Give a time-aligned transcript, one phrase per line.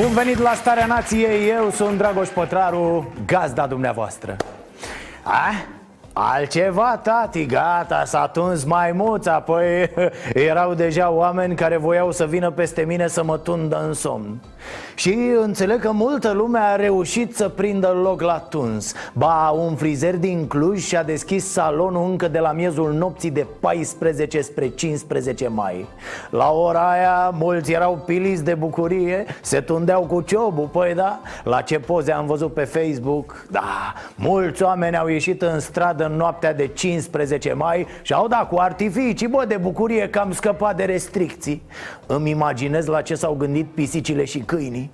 [0.00, 4.36] Bun venit la Starea Nației, eu sunt Dragoș Pătraru, gazda dumneavoastră
[5.22, 5.50] A?
[6.12, 9.90] Altceva, tati, gata, s-a tuns maimuța Păi
[10.50, 14.40] erau deja oameni care voiau să vină peste mine să mă tundă în somn
[14.94, 18.94] și înțeleg că multă lume a reușit să prindă loc la tuns.
[19.12, 24.40] Ba, un frizer din Cluj și-a deschis salonul încă de la miezul nopții de 14
[24.40, 25.86] spre 15 mai.
[26.30, 31.60] La ora aia, mulți erau piliți de bucurie, se tundeau cu ciobul, păi da La
[31.60, 36.54] ce poze am văzut pe Facebook, da Mulți oameni au ieșit în stradă în noaptea
[36.54, 40.84] de 15 mai Și au dat cu artificii, bă, de bucurie că am scăpat de
[40.84, 41.62] restricții.
[42.06, 44.90] Îmi imaginez la ce s-au gândit pisicile și câinii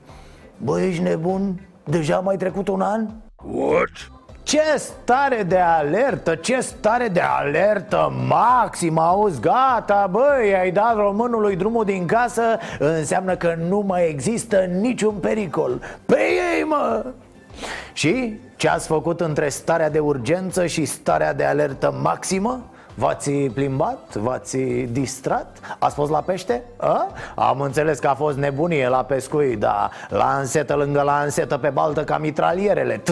[0.57, 1.61] Bă, ești nebun?
[1.85, 3.07] Deja mai trecut un an?
[3.51, 4.13] What?
[4.43, 11.57] Ce stare de alertă, ce stare de alertă maxim, auzi, gata, băi, ai dat românului
[11.57, 12.43] drumul din casă
[12.79, 17.05] Înseamnă că nu mai există niciun pericol Pe ei, mă!
[17.93, 22.61] Și ce ați făcut între starea de urgență și starea de alertă maximă?
[22.95, 24.15] V-ați plimbat?
[24.15, 24.57] V-ați
[24.91, 25.77] distrat?
[25.79, 26.63] Ați fost la pește?
[26.77, 27.07] A?
[27.35, 29.91] Am înțeles că a fost nebunie la pescuit, da.
[30.09, 33.03] La însetă lângă la însetă pe baltă ca mitralierele.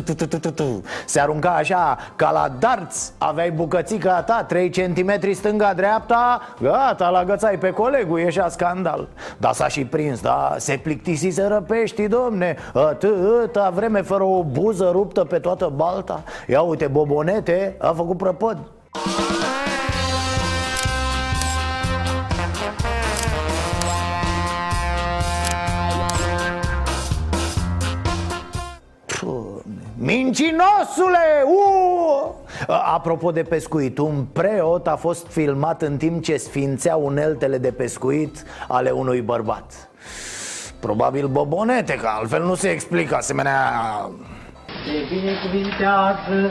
[1.07, 3.13] Se arunca așa ca la darts.
[3.19, 9.09] Aveai bucățica ta 3 cm stânga-dreapta Gata, la gățai pe colegul, ieșea scandal.
[9.37, 10.55] Da, s-a și prins, da?
[10.59, 12.57] Se plictisiseră peștii, domne.
[12.75, 16.23] Atâta vreme fără o buză ruptă pe toată balta.
[16.47, 18.59] Ia uite, Bobonete a făcut prăpăd
[30.13, 31.27] Mincinosule!
[31.47, 32.35] Uu!
[32.95, 38.45] Apropo de pescuit, un preot a fost filmat în timp ce sfințea uneltele de pescuit
[38.69, 39.91] ale unui bărbat
[40.81, 43.61] Probabil bobonete, că altfel nu se explică asemenea...
[44.67, 46.51] Se binecuvintează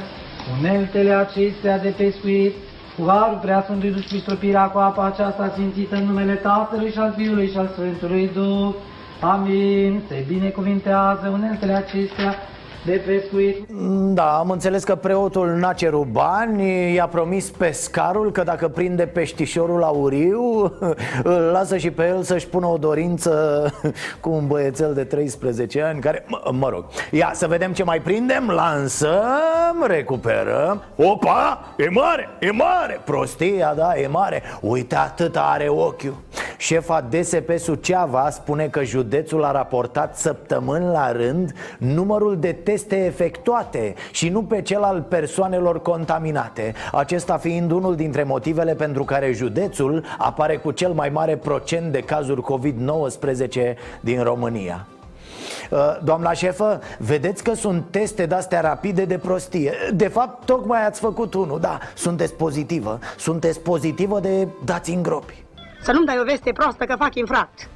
[0.59, 2.53] uneltele acestea de pescuit
[2.97, 6.99] cu harul prea Sfântului Duh și stropirea cu apa aceasta sfințită în numele Tatălui și
[6.99, 8.73] al Fiului și al Sfântului Duh.
[9.21, 10.01] Amin.
[10.07, 12.35] Se binecuvintează uneltele acestea
[12.85, 13.65] de pescuit.
[14.13, 19.83] Da, am înțeles că preotul n-a cerut bani I-a promis pescarul că dacă prinde peștișorul
[19.83, 20.73] auriu
[21.23, 23.65] Îl lasă și pe el să-și pună o dorință
[24.21, 27.99] Cu un băiețel de 13 ani care, mă, mă rog Ia să vedem ce mai
[27.99, 30.83] prindem Lansăm, recuperăm.
[30.95, 34.41] Opa, e mare, e mare Prostia, da, e mare.
[34.61, 36.15] Uite atât are ochiul.
[36.57, 43.93] Șefa DSP Suceava spune că județul a raportat săptămâni la rând numărul de teste efectuate
[44.11, 46.73] și nu pe cel al persoanelor contaminate.
[46.91, 51.99] Acesta fiind unul dintre motivele pentru care județul apare cu cel mai mare procent de
[51.99, 54.87] cazuri COVID-19 din România.
[55.71, 59.73] Uh, Doamna șefă, vedeți că sunt teste de-astea rapide de prostie?
[59.93, 62.99] De fapt, tocmai ați făcut unul, da, sunteți pozitivă.
[63.17, 65.43] Sunteți pozitivă de dați în gropi.
[65.81, 67.69] Să nu-mi dai o veste proastă că fac infract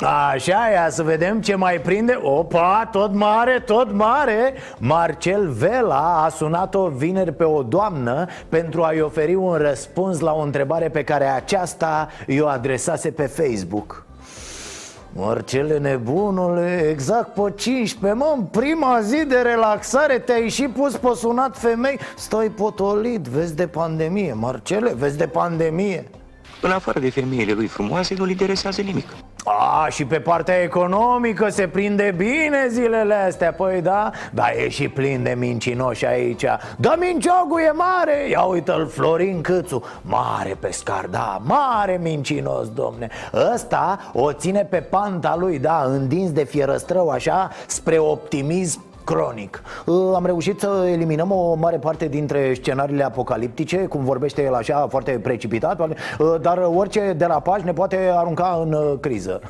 [0.00, 2.18] Așa, ia să vedem ce mai prinde.
[2.22, 4.54] Opa, tot mare, tot mare.
[4.78, 10.40] Marcel Vela a sunat-o vineri pe o doamnă Pentru a-i oferi un răspuns la o
[10.40, 14.04] întrebare pe care aceasta i-o adresase pe Facebook.
[15.12, 21.08] Marcele nebunule, exact pe 15 Mă, în prima zi de relaxare te-ai și pus pe
[21.14, 21.98] sunat femei.
[22.16, 26.04] Stai potolit, vezi de pandemie Marcele, vezi de pandemie
[26.60, 29.06] În afară de femeile lui frumoase, nu-l interesează nimic.
[29.48, 34.10] A, și pe partea economică se prinde bine zilele astea, păi da?
[34.32, 36.44] Dar e și plin de mincinoși aici
[36.76, 43.08] Da, minciogul e mare Ia uite-l, Florin Câțu Mare pescar, da, mare mincinos, domne
[43.54, 49.62] Ăsta o ține pe panta lui, da, îndins de fierăstrău așa Spre optimism cronic.
[49.86, 54.86] Uh, Am reușit să eliminăm o mare parte dintre scenariile apocaliptice Cum vorbește el așa
[54.90, 59.40] foarte precipitat uh, Dar orice derapaj ne poate arunca în uh, criză.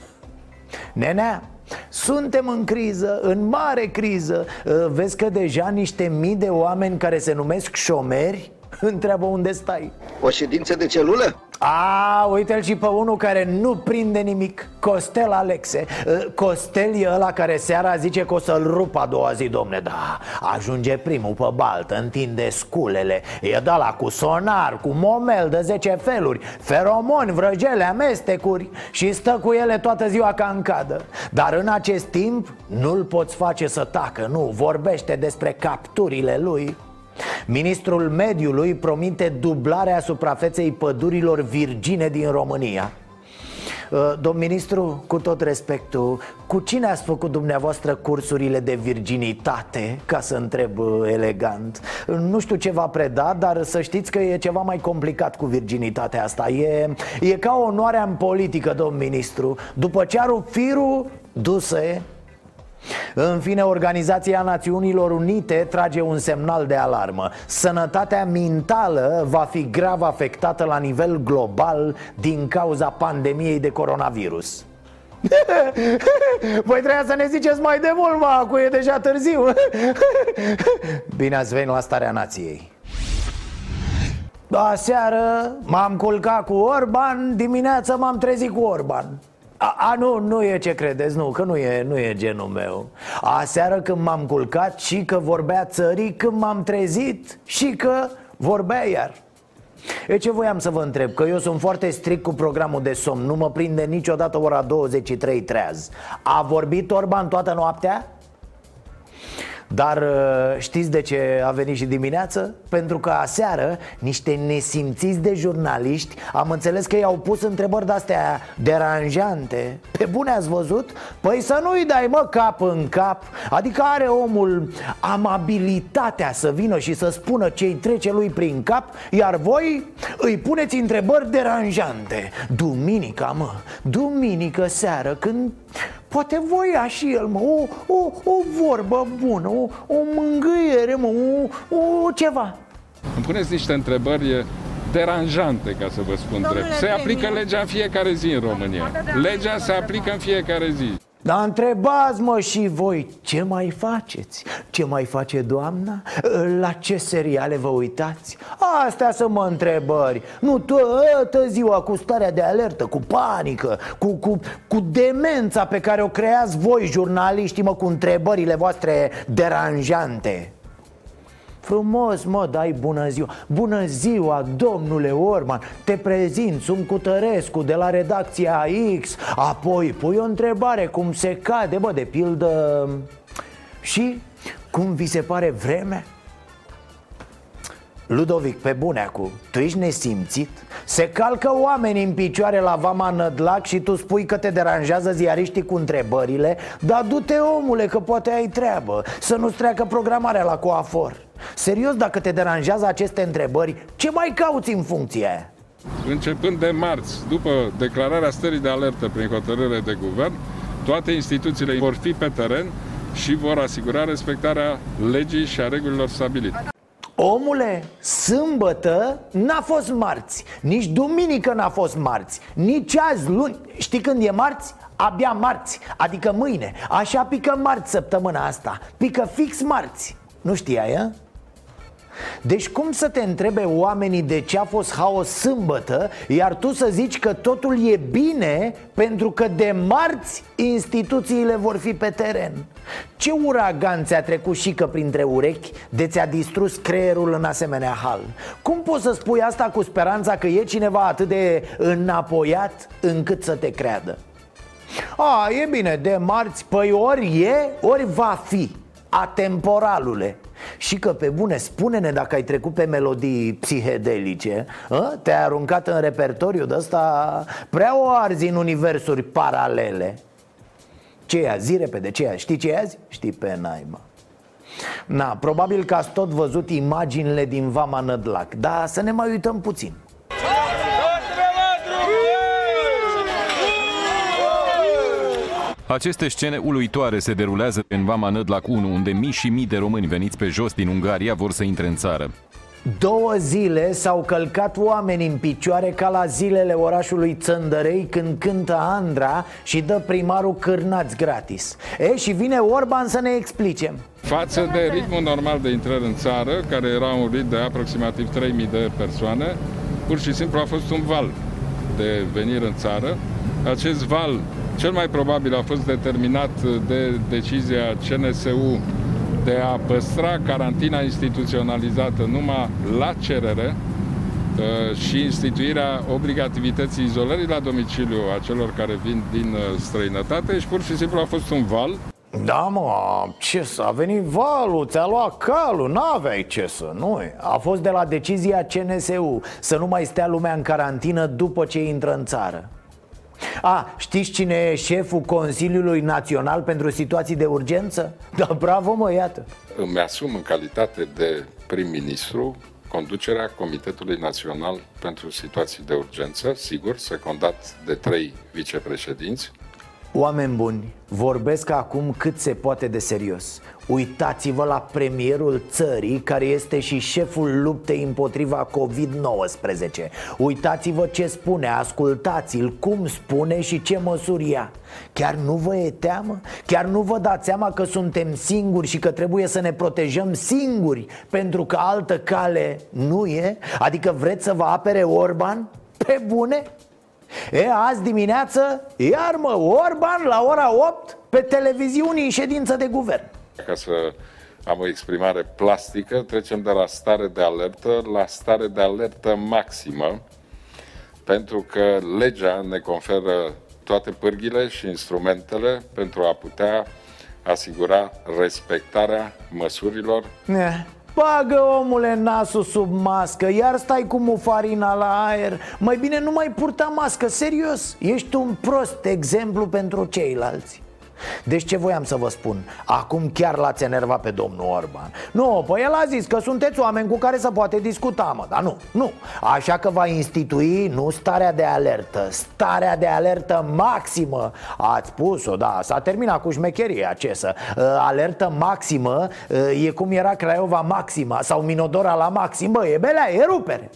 [0.92, 1.42] Nenea,
[1.88, 4.46] suntem în criză, în mare criză.
[4.64, 8.52] Uh, Vezi că deja niște mii de oameni care se numesc șomeri?
[8.80, 9.92] Întreabă unde stai.
[10.20, 11.45] O ședință de celulă?
[11.58, 14.68] A, uite-l și pe unul care nu prinde nimic.
[14.78, 15.86] Costel Alexe.
[16.06, 19.80] Ă, Costel e ăla care seara zice că o să-l rupă a doua zi, domne
[19.80, 23.22] Da, ajunge primul pe baltă, întinde sculele.
[23.40, 26.40] E de la cu sonar, cu momel de 10 feluri.
[26.60, 28.68] Feromoni, vrăgele, amestecuri.
[28.90, 31.04] Și stă cu ele toată ziua ca în cadă.
[31.30, 34.52] Dar în acest timp nu-l poți face să tacă, nu.
[34.54, 36.76] Vorbește despre capturile lui
[37.46, 42.92] Ministrul Mediului promite dublarea suprafeței pădurilor virgine din România.
[43.90, 50.20] Uh, Domn ministru, cu tot respectul, cu cine ați făcut dumneavoastră cursurile de virginitate, ca
[50.20, 51.80] să întreb uh, elegant?
[52.06, 56.24] Nu știu ce va preda, dar să știți că e ceva mai complicat cu virginitatea
[56.24, 56.48] asta.
[56.48, 59.56] E, e ca onoarea în politică, domn ministru.
[59.74, 62.00] După ce a rupt firul, dusă e
[63.14, 67.30] în fine, Organizația Națiunilor Unite trage un semnal de alarmă.
[67.46, 74.64] Sănătatea mentală va fi grav afectată la nivel global din cauza pandemiei de coronavirus.
[76.64, 79.44] Voi trebuia să ne ziceți mai de mult, mă, acum e deja târziu.
[81.16, 82.72] Bine ați venit la Starea Nației.
[84.50, 89.18] Aseară m-am culcat cu Orban, dimineața m-am trezit cu Orban
[89.56, 92.88] a, a, nu, nu e ce credeți, nu, că nu e, nu e genul meu.
[93.20, 99.12] Aseară când m-am culcat și că vorbea țării Când m-am trezit și că vorbea iar.
[100.08, 103.22] E ce voiam să vă întreb, că eu sunt foarte strict cu programul de somn
[103.22, 105.90] Nu mă prinde niciodată ora 23 treaz.
[106.22, 108.10] A vorbit Orban toată noaptea?
[109.68, 112.54] Dar uh, știți de ce a venit și dimineață?
[112.68, 119.78] Pentru că aseară niște nesimțiți de jurnaliști Am înțeles că i-au pus întrebări de-astea deranjante
[119.98, 120.90] Pe bune ați văzut?
[121.20, 126.94] Păi să nu-i dai mă cap în cap Adică are omul amabilitatea să vină și
[126.94, 129.84] să spună ce-i trece lui prin cap Iar voi
[130.16, 133.50] îi puneți întrebări deranjante Duminica mă,
[133.82, 135.52] duminică seară când
[136.08, 141.76] Poate voia și el, mă, o, o, o vorbă bună, o, o mângâiere, mă, o,
[141.76, 142.56] o ceva
[143.16, 144.46] Îmi puneți niște întrebări
[144.92, 146.74] deranjante, ca să vă spun Domnule drept.
[146.74, 147.42] Se aplică premier.
[147.42, 148.90] legea în fiecare zi în România.
[149.22, 151.05] Legea se aplică în fiecare zi.
[151.26, 154.44] Dar întrebați mă și voi, ce mai faceți?
[154.70, 156.02] Ce mai face doamna?
[156.60, 158.36] La ce seriale vă uitați?
[158.86, 164.40] Astea sunt mă întrebări Nu toată ziua cu starea de alertă, cu panică Cu, cu,
[164.68, 170.55] cu demența pe care o creați voi, jurnaliștii, mă, cu întrebările voastre deranjante
[171.66, 173.28] Frumos, mă, dai bună ziua.
[173.46, 175.60] Bună ziua, domnule Orman.
[175.84, 178.64] Te prezint, sunt Cutărescu de la redacția
[179.00, 179.16] X.
[179.36, 182.88] Apoi pui o întrebare, cum se cade, bă, de pildă
[183.80, 184.22] Și
[184.70, 186.04] cum vi se pare vremea?
[188.06, 190.50] Ludovic, pe bune acum, tu ești nesimțit?
[190.84, 195.64] Se calcă oameni în picioare la Vama Nădlac și tu spui că te deranjează ziariștii
[195.64, 196.56] cu întrebările?
[196.80, 202.20] Dar du-te omule că poate ai treabă Să nu-ți treacă programarea la coafor Serios, dacă
[202.20, 205.50] te deranjează aceste întrebări, ce mai cauți în funcția aia?
[206.08, 210.32] Începând de marți, după declararea stării de alertă prin hotărâre de guvern,
[210.84, 212.66] toate instituțiile vor fi pe teren
[213.14, 214.78] și vor asigura respectarea
[215.10, 216.64] legii și a regulilor stabilite.
[217.18, 224.22] Omule, sâmbătă n-a fost marți Nici duminică n-a fost marți Nici azi, luni Știi când
[224.22, 224.74] e marți?
[224.96, 231.10] Abia marți Adică mâine Așa pică marți săptămâna asta Pică fix marți Nu știai, ă?
[232.42, 236.88] Deci cum să te întrebe oamenii de ce a fost haos sâmbătă Iar tu să
[236.90, 242.52] zici că totul e bine Pentru că de marți instituțiile vor fi pe teren?
[243.16, 248.20] Ce uragan ți-a trecut și că printre urechi De ți-a distrus creierul în asemenea hal?
[248.62, 253.54] Cum poți să spui asta cu speranța că e cineva atât de înapoiat Încât să
[253.54, 254.18] te creadă?
[255.16, 258.70] A, e bine, de marți, păi ori e, ori va fi.
[259.08, 260.36] Atemporalule
[260.76, 265.18] Și că pe bune, spune-ne dacă ai trecut pe melodii psihedelice a?
[265.22, 270.18] Te-ai aruncat în repertoriu de ăsta Prea o arzi în universuri paralele
[271.26, 271.66] Ce e azi?
[271.66, 272.38] Zi repede, ce e azi?
[272.38, 272.98] Știi ce e azi?
[273.08, 274.00] Știi pe naima
[275.06, 279.60] Na, probabil că ați tot văzut imaginile din Vama Nădlac Dar să ne mai uităm
[279.60, 279.92] puțin
[285.88, 290.06] Aceste scene uluitoare se derulează în Vama Nădlac 1, unde mii și mii de români
[290.06, 292.30] veniți pe jos din Ungaria vor să intre în țară.
[292.98, 299.44] Două zile s-au călcat oameni în picioare ca la zilele orașului Țăndărei când cântă Andra
[299.64, 305.22] și dă primarul cârnați gratis E, și vine Orban să ne explice Față de ritmul
[305.22, 309.56] normal de intrare în țară, care era un ritm de aproximativ 3.000 de persoane,
[310.06, 311.30] pur și simplu a fost un val
[311.96, 313.16] de venire în țară.
[313.70, 314.40] Acest val
[314.76, 318.80] cel mai probabil a fost determinat de decizia CNSU
[319.44, 322.68] de a păstra carantina instituționalizată numai
[322.98, 323.76] la cerere
[324.58, 330.66] uh, și instituirea obligativității izolării la domiciliu a celor care vin din uh, străinătate și
[330.66, 331.90] pur și simplu a fost un val.
[332.44, 332.90] Da, mă,
[333.38, 337.90] ce să, a venit valul, ți-a luat calul, n-aveai ce să, nu A fost de
[337.90, 342.68] la decizia CNSU să nu mai stea lumea în carantină după ce intră în țară
[343.62, 348.14] a, știți cine e șeful Consiliului Național pentru situații de urgență?
[348.36, 349.46] Da, bravo mă, iată.
[349.76, 352.56] Îmi asum în calitate de prim-ministru
[352.88, 359.52] conducerea Comitetului Național pentru Situații de Urgență, sigur, secundat de trei vicepreședinți,
[360.18, 366.80] Oameni buni, vorbesc acum cât se poate de serios Uitați-vă la premierul țării care este
[366.80, 374.70] și șeful luptei împotriva COVID-19 Uitați-vă ce spune, ascultați-l, cum spune și ce măsuri ia
[375.12, 376.40] Chiar nu vă e teamă?
[376.66, 381.06] Chiar nu vă dați seama că suntem singuri și că trebuie să ne protejăm singuri
[381.30, 383.58] Pentru că altă cale nu e?
[383.78, 385.68] Adică vreți să vă apere Orban?
[385.96, 386.62] Pe bune?
[387.52, 388.60] E, azi dimineață,
[388.96, 393.35] iar mă, Orban la ora 8 pe televiziuni în ședință de guvern
[393.66, 394.12] ca să
[394.64, 400.20] am o exprimare plastică, trecem de la stare de alertă la stare de alertă maximă,
[401.24, 406.86] pentru că legea ne conferă toate pârghile și instrumentele pentru a putea
[407.42, 410.24] asigura respectarea măsurilor.
[410.44, 410.86] Ne.
[411.14, 416.52] Bagă omule nasul sub mască Iar stai cu mufarina la aer Mai bine nu mai
[416.56, 420.82] purta mască, serios Ești un prost exemplu pentru ceilalți
[421.44, 422.56] deci ce voiam să vă spun?
[422.84, 425.12] Acum chiar l-ați enervat pe domnul Orban.
[425.32, 428.62] Nu, păi el a zis că sunteți oameni cu care să poate discuta, mă Dar
[428.62, 429.12] nu, nu.
[429.40, 432.28] Așa că va institui nu starea de alertă.
[432.30, 434.52] Starea de alertă maximă.
[434.76, 437.54] Ați spus-o, da, s-a terminat cu șmecheria, ce să
[437.98, 439.28] Alertă maximă
[439.84, 443.90] e cum era Craiova maxima Sau Minodora la maxim Bă, e belea, e rupere.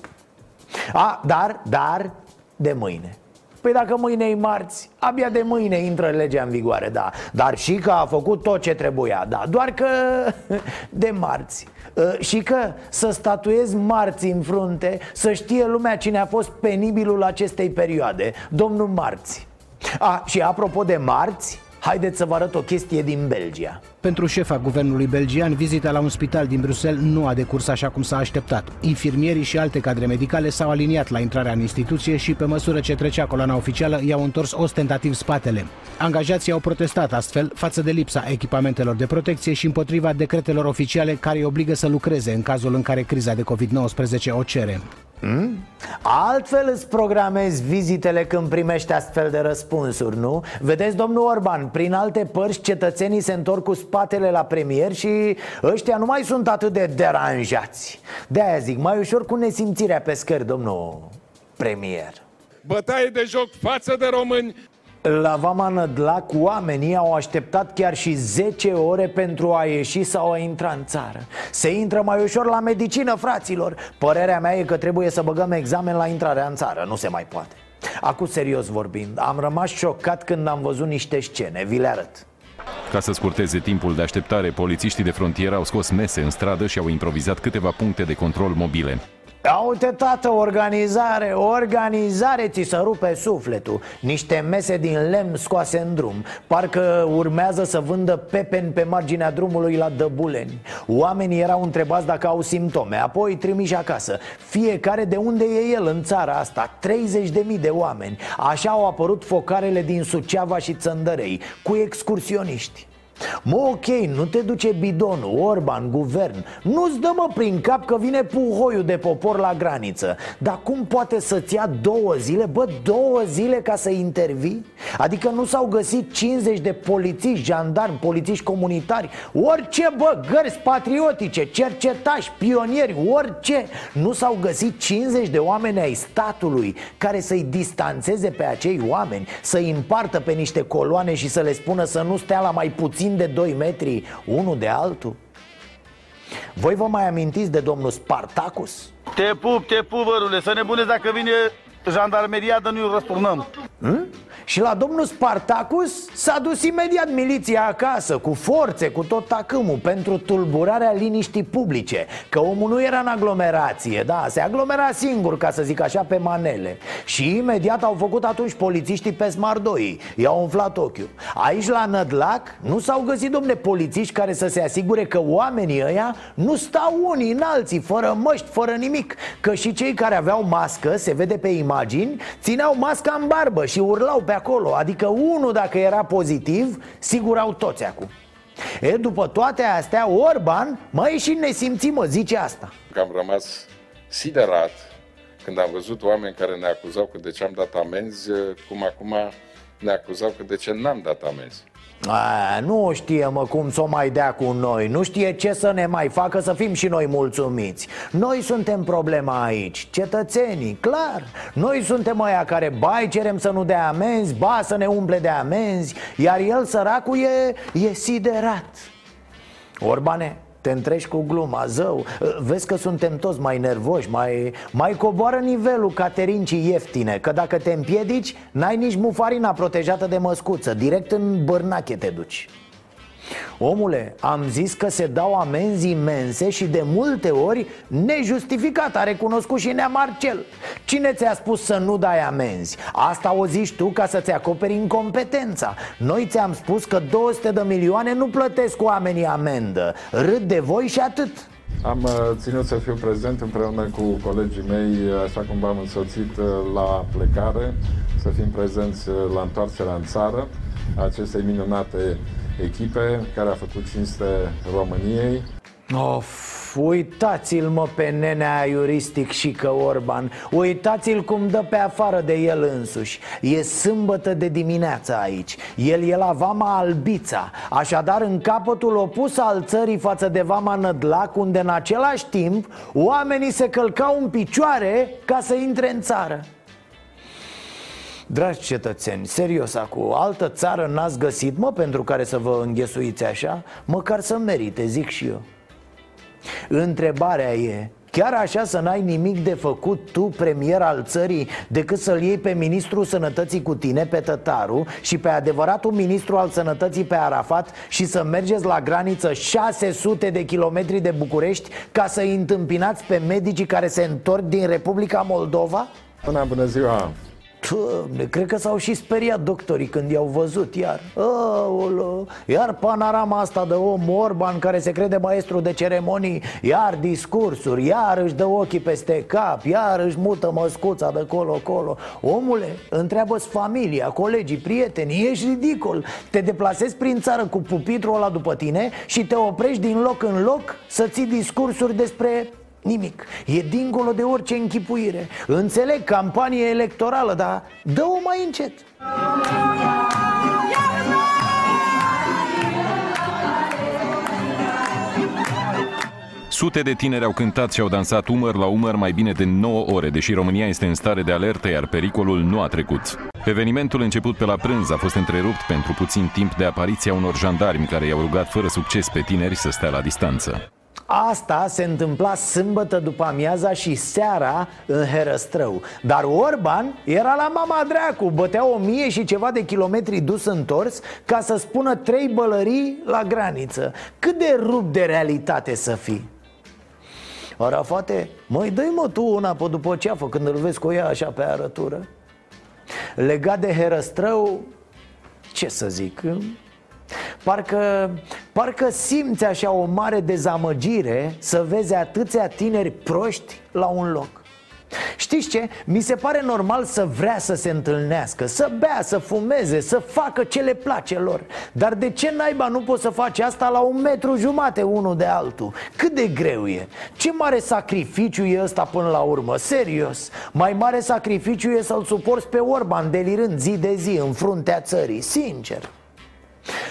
[0.92, 2.10] A, dar, dar,
[2.56, 3.19] de mâine
[3.60, 7.10] Păi dacă mâine e marți, abia de mâine intră legea în vigoare, da.
[7.32, 9.44] Dar și că a făcut tot ce trebuia, da.
[9.48, 9.86] Doar că
[10.90, 11.66] de marți.
[11.96, 17.22] Ă, și că să statuezi marți în frunte Să știe lumea cine a fost penibilul
[17.22, 19.46] acestei perioade Domnul Marți.
[19.98, 24.58] A, și apropo de marți Haideți să vă arăt o chestie din Belgia pentru șefa
[24.58, 28.68] guvernului belgian, vizita la un spital din Bruxelles nu a decurs așa cum s-a așteptat.
[28.80, 32.94] Infirmierii și alte cadre medicale s-au aliniat la intrarea în instituție și, pe măsură ce
[32.94, 35.66] trecea coloana oficială, i-au întors ostentativ spatele.
[35.98, 41.38] Angajații au protestat astfel față de lipsa echipamentelor de protecție și împotriva decretelor oficiale care
[41.38, 44.80] îi obligă să lucreze în cazul în care criza de COVID-19 o cere.
[45.20, 45.58] Hmm?
[46.02, 50.44] Altfel îți programezi vizitele când primești astfel de răspunsuri, nu?
[50.60, 55.96] Vedeți, domnul Orban, prin alte părți cetățenii se întorc cu spatele la premier și ăștia
[55.96, 58.00] nu mai sunt atât de deranjați.
[58.28, 61.08] De-aia zic, mai ușor cu nesimțirea pe scări, domnul
[61.56, 62.12] premier.
[62.66, 64.54] Bătaie de joc față de români.
[65.02, 70.38] La Vama Nădlac, oamenii au așteptat chiar și 10 ore pentru a ieși sau a
[70.38, 71.20] intra în țară.
[71.50, 73.74] Se intră mai ușor la medicină, fraților.
[73.98, 77.26] Părerea mea e că trebuie să băgăm examen la intrarea în țară, nu se mai
[77.28, 77.54] poate.
[78.00, 82.26] Acum serios vorbind, am rămas șocat când am văzut niște scene, vi le arăt
[82.90, 86.78] ca să scurteze timpul de așteptare, polițiștii de frontieră au scos mese în stradă și
[86.78, 89.00] au improvizat câteva puncte de control mobile.
[89.68, 93.80] Uite, tată, organizare, organizare, ți să rupe sufletul.
[94.00, 96.24] Niște mese din lemn scoase în drum.
[96.46, 100.60] Parcă urmează să vândă pepeni pe marginea drumului la Dăbuleni.
[100.86, 104.18] Oamenii erau întrebați dacă au simptome, apoi trimiși acasă.
[104.38, 106.78] Fiecare de unde e el în țara asta?
[107.54, 108.18] 30.000 de oameni.
[108.36, 112.88] Așa au apărut focarele din Suceava și Țăndărei Cu excursioniști
[113.42, 116.44] Mă, ok, nu te duce bidonul, Orban, guvern.
[116.62, 120.16] Nu-ți dă mă prin cap că vine puhoiul de popor la graniță.
[120.38, 124.64] Dar cum poate să-ți ia două zile, bă, două zile ca să intervii?
[124.98, 129.10] Adică nu s-au găsit 50 de polițiști, jandarmi, polițiști comunitari?
[129.32, 133.66] Orice, bă, gărzi patriotice, cercetași, pionieri, orice.
[133.92, 139.70] Nu s-au găsit 50 de oameni ai statului Care să-i distanțeze pe acei oameni Să-i
[139.70, 143.16] împartă pe niște coloane și să le spună să nu stea la mai puțin puțin
[143.16, 145.14] de 2 metri unul de altul?
[146.54, 148.90] Voi vă mai amintiți de domnul Spartacus?
[149.14, 151.30] Te pup, te pup, vărule, să ne buneți dacă vine
[151.90, 153.46] jandarmeria, dar nu-i răsturnăm
[153.80, 154.06] hmm?
[154.50, 160.18] Și la domnul Spartacus s-a dus imediat miliția acasă Cu forțe, cu tot tacâmul Pentru
[160.18, 165.62] tulburarea liniștii publice Că omul nu era în aglomerație Da, se aglomera singur, ca să
[165.62, 166.78] zic așa, pe manele.
[167.04, 171.08] Și imediat au făcut atunci polițiștii pe smardoi I-au umflat ochiul.
[171.34, 176.16] Aici la Nădlac nu s-au găsit, domne, polițiști Care să se asigure că oamenii ăia
[176.34, 179.14] Nu stau unii în alții, fără măști, fără nimic.
[179.40, 183.78] Că și cei care aveau mască, se vede pe imagini Țineau masca în barbă și
[183.78, 184.74] urlau pe acolo.
[184.74, 188.08] Adică unul dacă era pozitiv, sigur au toți acum.
[188.80, 192.72] E, după toate astea, Orban mai și nesimțit, mă, zice asta.
[192.92, 193.66] Că am rămas
[194.08, 194.70] siderat
[195.44, 198.30] când am văzut oameni care ne acuzau că de ce am dat amenzi,
[198.68, 199.14] cum acum
[199.78, 201.62] ne acuzau că de ce n-am dat amenzi.
[202.08, 204.88] A, nu știe mă cum să o mai dea cu noi.
[204.88, 207.88] Nu știe ce să ne mai facă să fim și noi mulțumiți.
[208.10, 211.22] Noi suntem problema aici, cetățenii, clar.
[211.52, 215.28] Noi suntem aia care bai cerem să nu dea amenzi Ba să ne umple de
[215.28, 218.64] amenzi Iar el săracul e, e siderat.
[219.78, 222.04] Orbane, te întrești cu gluma, zău.
[222.40, 227.72] Vezi că suntem toți mai nervoși Mai, mai coboară nivelul caterincii ieftine Că dacă te
[227.72, 230.74] împiedici N-ai nici mufarina protejată de măscuță.
[230.74, 232.48] Direct în bărnache te duci
[233.58, 239.58] Omule, am zis că se dau amenzi imense și de multe ori nejustificat A recunoscut
[239.58, 240.44] și Nea Marcel.
[240.84, 242.76] Cine ți-a spus să nu dai amenzi?
[242.92, 245.74] Asta o zici tu ca să-ți acoperi incompetența.
[245.98, 249.94] Noi ți-am spus că 200 de milioane nu plătesc oamenii amendă.
[250.10, 251.48] Râd de voi și atât.
[251.82, 256.44] Am uh, ținut să fiu prezent împreună cu colegii mei, așa cum v-am însoțit uh,
[256.74, 257.74] la plecare,
[258.22, 260.48] să fim prezenți uh, la întoarcerea în țară.
[260.96, 262.18] Acestei minunate
[262.64, 264.24] echipe care a făcut cinste
[264.74, 265.42] României.
[265.92, 270.32] Of, uitați-l mă pe nenea iuristic și că Orban.
[270.50, 273.20] Uitați-l cum dă pe afară de el însuși.
[273.40, 275.56] E sâmbătă de dimineață aici.
[275.76, 277.50] El e la Vama Albița.
[277.70, 283.50] Așadar în capătul opus al țării față de Vama Nădlac Unde în același timp oamenii
[283.50, 286.40] se călcau în picioare ca să intre în țară
[288.32, 293.62] Dragi cetățeni, serios acum, altă țară n-ați găsit, mă, pentru care să vă înghesuiți așa?
[293.84, 295.42] Măcar să merite, zic și eu
[296.68, 302.22] Întrebarea e, Chiar așa să n-ai nimic de făcut tu, premier al țării, decât să-l
[302.22, 307.16] iei pe ministrul sănătății cu tine, pe Tătaru, și pe adevăratul ministru al sănătății pe
[307.16, 313.20] Arafat și să mergeți la graniță 600 de kilometri de București ca să-i întâmpinați pe
[313.26, 315.86] medicii care se întorc din Republica Moldova?
[316.24, 317.10] Până bună ziua!
[317.70, 321.00] Doamne, cred că s-au și speriat doctorii când i-au văzut iar.
[321.16, 327.86] Aolo, Iar panorama asta de om Orban care se crede maestru de ceremonii Iar discursuri,
[327.86, 331.96] iar își dă ochii peste cap Iar își mută măscuța de colo-colo.
[332.20, 336.04] Omule, întreabă-ți familia, colegii, prietenii Ești ridicol.
[336.30, 340.42] Te deplasezi prin țară cu pupitrul ăla după tine Și te oprești din loc în
[340.42, 342.48] loc să ții discursuri despre
[342.82, 343.24] Nimic.
[343.46, 345.28] E dincolo de orice închipuire.
[345.46, 348.72] Înțeleg campanie electorală, dar dă-o mai încet.
[356.48, 359.84] Sute de tineri au cântat și au dansat umăr la umăr mai bine de 9
[359.84, 363.16] ore, deși România este în stare de alertă, iar pericolul nu a trecut.
[363.44, 367.86] Evenimentul început pe la prânz a fost întrerupt pentru puțin timp de apariția unor jandarmi
[367.86, 370.72] care i-au rugat fără succes pe tineri să stea la distanță.
[371.12, 375.82] Asta se întâmpla sâmbătă după amiaza și seara în Herăstrău.
[376.02, 381.00] Dar Orban era la mama dracu Bătea o mie și ceva de kilometri dus întors
[381.24, 383.92] Ca să spună trei bălării la graniță.
[384.18, 386.28] Cât de rup de realitate să fii.
[387.58, 391.26] Arafate, măi dă mă tu una pe după ceafă Când îl vezi cu ea așa
[391.26, 392.08] pe arătură?
[393.14, 394.60] Legat de Herăstrău,
[395.52, 396.22] ce să zic
[397.42, 398.10] Parcă,
[398.52, 404.40] parcă simți așa o mare dezamăgire să vezi atâția tineri proști la un loc
[405.16, 405.68] Știți ce?
[405.84, 410.44] Mi se pare normal să vrea să se întâlnească, să bea, să fumeze, să facă
[410.44, 411.40] ce le place lor
[411.72, 415.24] Dar de ce naiba nu poți să faci asta la un metru jumate unul de
[415.24, 415.72] altul?
[415.96, 416.88] Cât de greu e?
[417.16, 419.56] Ce mare sacrificiu e ăsta până la urmă?
[419.56, 424.80] Serios Mai mare sacrificiu e să-l suporți pe Orban delirând zi de zi în fruntea
[424.80, 425.90] țării, sincer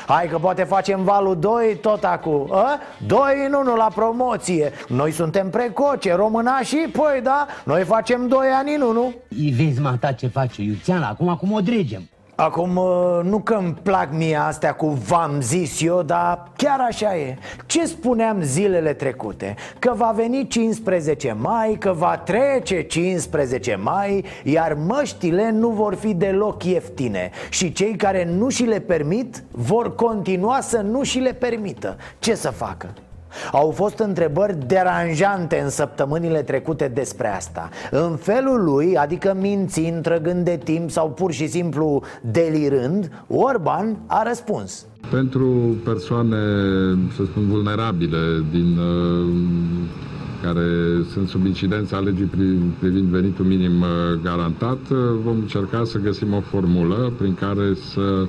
[0.08, 2.80] Hai că poate facem valul 2 tot acum a?
[3.08, 4.72] 2 în 1 la promoție.
[4.88, 9.14] Noi suntem precoce, românașii, păi da Noi facem 2 ani în 1
[9.56, 11.02] Vezi, mata, ce face Iuțean?
[11.02, 15.82] Acum, acum o dregem Acum, uh, nu că îmi plac mie astea cu v-am zis
[15.82, 19.56] eu, dar chiar așa e Ce spuneam zilele trecute?
[19.80, 26.14] Că va veni 15 mai, că va trece 15 mai Iar măștile nu vor fi
[26.14, 31.34] deloc ieftine Și cei care nu și le permit vor continua să nu și le
[31.34, 32.94] permită Ce să facă?
[33.52, 40.46] Au fost întrebări deranjante în săptămânile trecute despre asta În felul lui, adică mințind, trăgând
[40.46, 45.48] de timp sau pur și simplu delirând Orban a răspuns Pentru
[45.84, 46.38] persoane,
[47.16, 49.28] să spun, vulnerabile din uh,
[50.44, 50.68] care
[51.12, 52.30] sunt sub incidența legii
[52.80, 53.88] privind venitul minim uh,
[54.24, 58.28] garantat, uh, vom încerca să găsim o formulă prin care să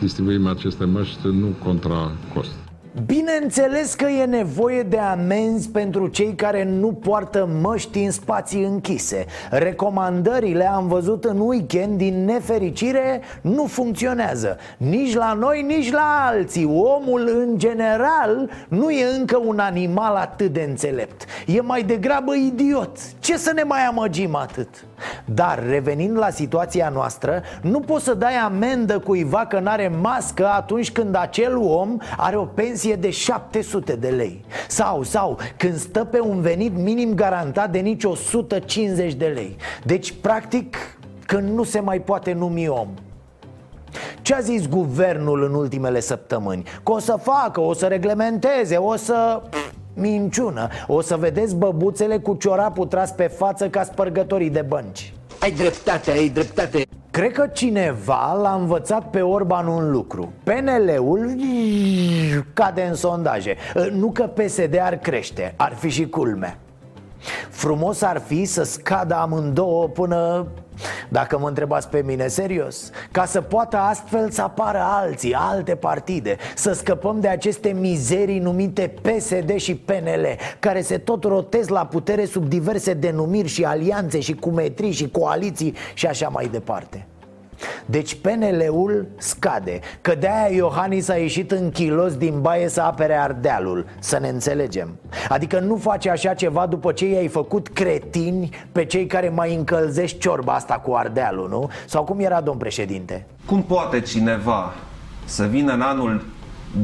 [0.00, 2.69] distribuim aceste măști nu contra cost.
[3.06, 9.26] Bineînțeles că e nevoie de amenzi pentru cei care nu poartă măști în spații închise.
[9.50, 14.56] Recomandările, am văzut în weekend, din nefericire, nu funcționează.
[14.76, 16.64] Nici la noi, nici la alții.
[16.64, 21.24] Omul, în general, nu e încă un animal atât de înțelept.
[21.46, 22.98] E mai degrabă idiot.
[23.18, 24.84] Ce să ne mai amăgim atât?
[25.24, 30.92] Dar, revenind la situația noastră, nu poți să dai amendă cuiva că n-are mască atunci
[30.92, 34.44] când acel om are o pensie de 700 de lei.
[34.68, 39.56] Sau, sau, când stă pe un venit minim garantat de nici 150 de lei.
[39.84, 40.76] Deci, practic,
[41.26, 42.88] când nu se mai poate numi om.
[44.22, 46.62] Ce a zis guvernul în ultimele săptămâni?
[46.82, 49.42] Că o să facă, o să reglementeze, o să...
[49.50, 50.68] Pff, Minciună.
[50.86, 55.14] O să vedeți băbuțele cu ciorapul tras pe față ca spărgătorii de bănci.
[55.40, 56.86] Ai dreptate, ai dreptate.
[57.10, 60.32] Cred că cineva l-a învățat pe Orban un lucru.
[60.42, 61.36] PNL-ul
[62.52, 63.56] cade în sondaje.
[63.92, 66.58] Nu că PSD ar crește, ar fi și culme
[67.50, 70.46] Frumos ar fi să scadă amândouă până
[71.08, 76.36] dacă mă întrebați pe mine, serios Ca să poată astfel să apară alții, alte partide
[76.54, 80.26] Să scăpăm de aceste mizerii numite PSD și PNL
[80.58, 85.74] Care se tot rotez la putere sub diverse denumiri și alianțe și cumetrii și coaliții
[85.94, 87.06] și așa mai departe
[87.86, 93.86] deci PNL-ul scade Că de-aia Iohannis a ieșit în kilos din baie să apere Ardealul
[93.98, 99.06] Să ne înțelegem Adică nu face așa ceva după ce i-ai făcut cretini Pe cei
[99.06, 101.70] care mai încălzești ciorba asta cu Ardealul, nu?
[101.86, 103.26] Sau cum era, domn președinte?
[103.46, 104.74] Cum poate cineva
[105.24, 106.24] să vină în anul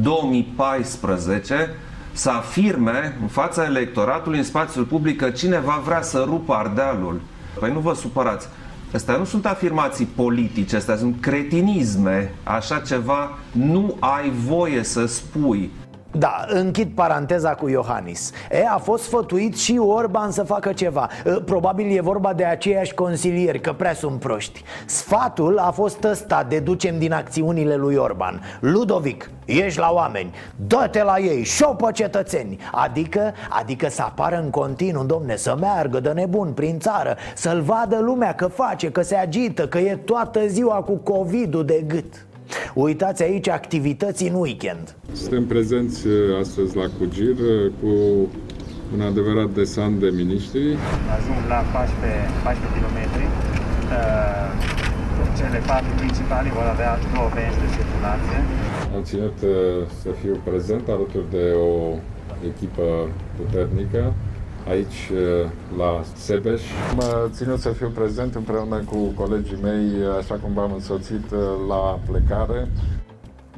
[0.03, 1.71] 2014
[2.13, 7.21] să afirme în fața electoratului, în spațiul public, că cineva vrea să rupă Ardealul?
[7.59, 8.49] Păi nu vă supărați.
[8.93, 12.35] Astea nu sunt afirmații politice, astea sunt cretinisme.
[12.45, 15.71] Așa ceva nu ai voie să spui.
[16.19, 18.31] Da, închid paranteza cu Iohannis.
[18.51, 21.09] E, a fost sfătuit și Orban să facă ceva.
[21.45, 24.63] Probabil e vorba de aceiași consilieri, că prea sunt proști.
[24.87, 28.43] Sfatul a fost ăsta, deducem din acțiunile lui Orban.
[28.61, 30.35] Ludovic, ești la oameni,
[30.67, 32.59] dă-te la ei, șopă cetățeni.
[32.73, 37.99] Adică, adică să apară în continuu, domne, să meargă de nebun prin țară Să-l vadă
[38.01, 42.27] lumea că face, că se agită, că e toată ziua cu COVID-ul de gât
[42.75, 47.93] Uitați aici activități în weekend Suntem prezenți uh, astăzi la Cugir uh, cu
[48.95, 50.65] un adevărat desant de miniștri.
[51.17, 52.99] Ajung la 14, 14 km.
[52.99, 54.49] Uh,
[55.39, 58.39] cele patru principale vor avea două benzi de circulație.
[58.97, 59.39] Am ținut
[60.03, 61.75] să fiu prezent alături de o
[62.51, 62.87] echipă
[63.37, 64.03] puternică
[64.69, 65.11] aici
[65.79, 66.63] la Sebeș.
[66.95, 71.31] Mă ținut să fiu prezent împreună cu colegii mei, așa cum v-am însoțit
[71.69, 72.69] la plecare.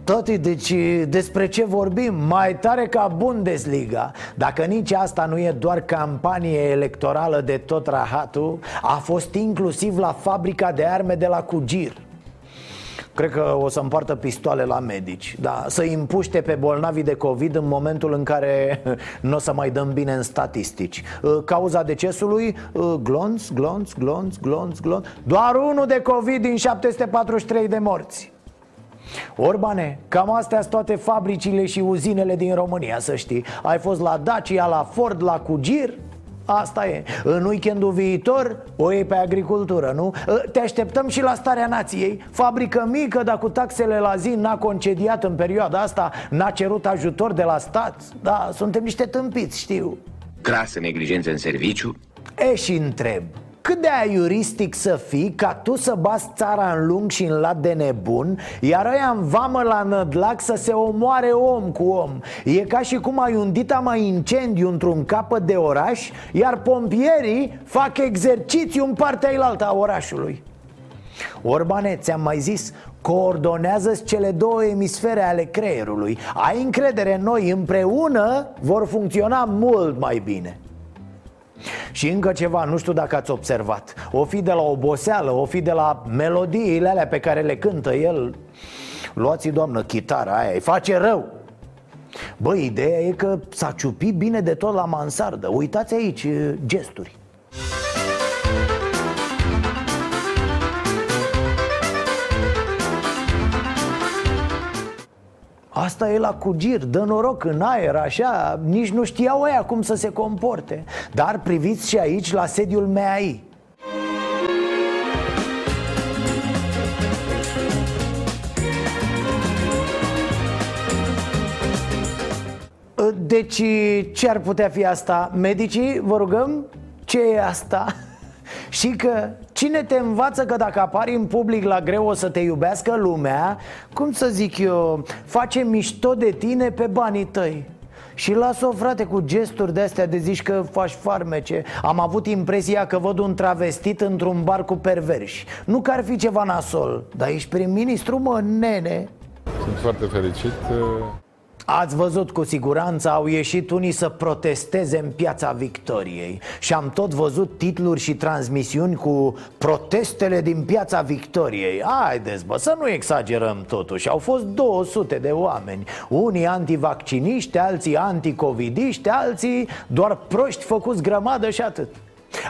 [0.05, 0.75] Toti, deci
[1.09, 2.15] despre ce vorbim?
[2.15, 8.59] Mai tare ca Bundesliga Dacă nici asta nu e doar campanie electorală de tot rahatul
[8.83, 11.93] A fost inclusiv la fabrica de arme de la Cugir
[13.19, 17.57] Cred că o să împartă pistoale la medici da, Să împuște pe bolnavii de COVID
[17.57, 18.83] în momentul în care
[19.21, 21.03] nu o să mai dăm bine în statistici.
[21.23, 22.57] Uh, Cauza decesului?
[22.73, 25.07] Uh, glonț, glonț, glonț, glonț, glonț.
[25.23, 28.33] Doar unul de COVID din 743 de morți.
[29.37, 33.45] Orbane, cam astea sunt toate fabricile și uzinele din România, să știi.
[33.63, 35.95] Ai fost la Dacia, la Ford, la Cugir
[36.51, 37.05] Asta e.
[37.25, 40.15] În weekendul viitor o iei pe agricultură, nu?
[40.29, 42.25] Ă, te așteptăm și la starea nației.
[42.31, 47.33] Fabrică mică, dar cu taxele la zi N-a concediat în perioada asta N-a cerut ajutor
[47.33, 48.03] de la stat.
[48.23, 49.99] Da, suntem niște tâmpiți, știu.
[50.41, 51.97] Crasă neglijență în serviciu?
[52.51, 53.23] E și întreb
[53.69, 57.57] cât de aiuristic să fii ca tu să bați țara în lung și în lat
[57.57, 62.11] de nebun Iar ăia în vamă la nădlac să se omoare om cu om.
[62.45, 67.61] E ca și cum ai un dita mai incendiu într-un capăt de oraș Iar pompierii
[67.65, 70.43] fac exercițiu în partea ilaltă a orașului.
[71.43, 76.19] Orbaneț, ți-am mai zis, coordonează cele două emisfere ale creierului.
[76.35, 80.59] Ai încredere în noi, împreună vor funcționa mult mai bine
[81.93, 83.95] și încă ceva, nu știu dacă ați observat.
[84.13, 87.95] O fi de la oboseală, o fi de la melodiile alea pe care le cântă
[87.95, 88.35] el.
[89.15, 91.27] Luați, doamnă, chitara aia, îi face rău.
[92.37, 95.49] Bă, ideea e că s-a ciupit bine de tot la mansardă.
[95.49, 96.27] Uitați aici
[96.67, 97.17] gesturi
[105.89, 109.95] Asta e la cugir, dă noroc în aer, așa Nici nu știau ăia cum să
[109.95, 113.43] se comporte Dar priviți și aici la sediul MEAI
[123.27, 123.63] Deci
[124.13, 125.31] ce ar putea fi asta?
[125.35, 126.67] Medicii, vă rugăm?
[127.05, 127.87] Ce e asta?
[128.69, 132.41] Și că cine te învață că dacă apari în public la greu o să te
[132.41, 133.59] iubească lumea
[133.93, 137.77] Cum să zic eu, face mișto de tine pe banii tăi.
[138.15, 141.63] Și las-o, frate, cu gesturi de-astea de zici că faci farmece.
[141.83, 145.47] Am avut impresia că văd un travestit într-un bar cu perverși.
[145.65, 149.09] Nu că ar fi ceva nasol, dar ești prim-ministru, mă, nene.
[149.65, 150.53] Sunt foarte fericit
[151.71, 156.41] Ați văzut cu siguranță, au ieșit unii să protesteze în piața Victoriei.
[156.61, 161.83] Și am tot văzut titluri și transmisiuni cu protestele din piața Victoriei.
[161.83, 164.09] Haideți bă, să nu exagerăm totuși.
[164.09, 165.85] Au fost 200 de oameni.
[166.09, 171.89] Unii antivacciniști, alții anticovidiști, alții doar proști făcuți grămadă și atât.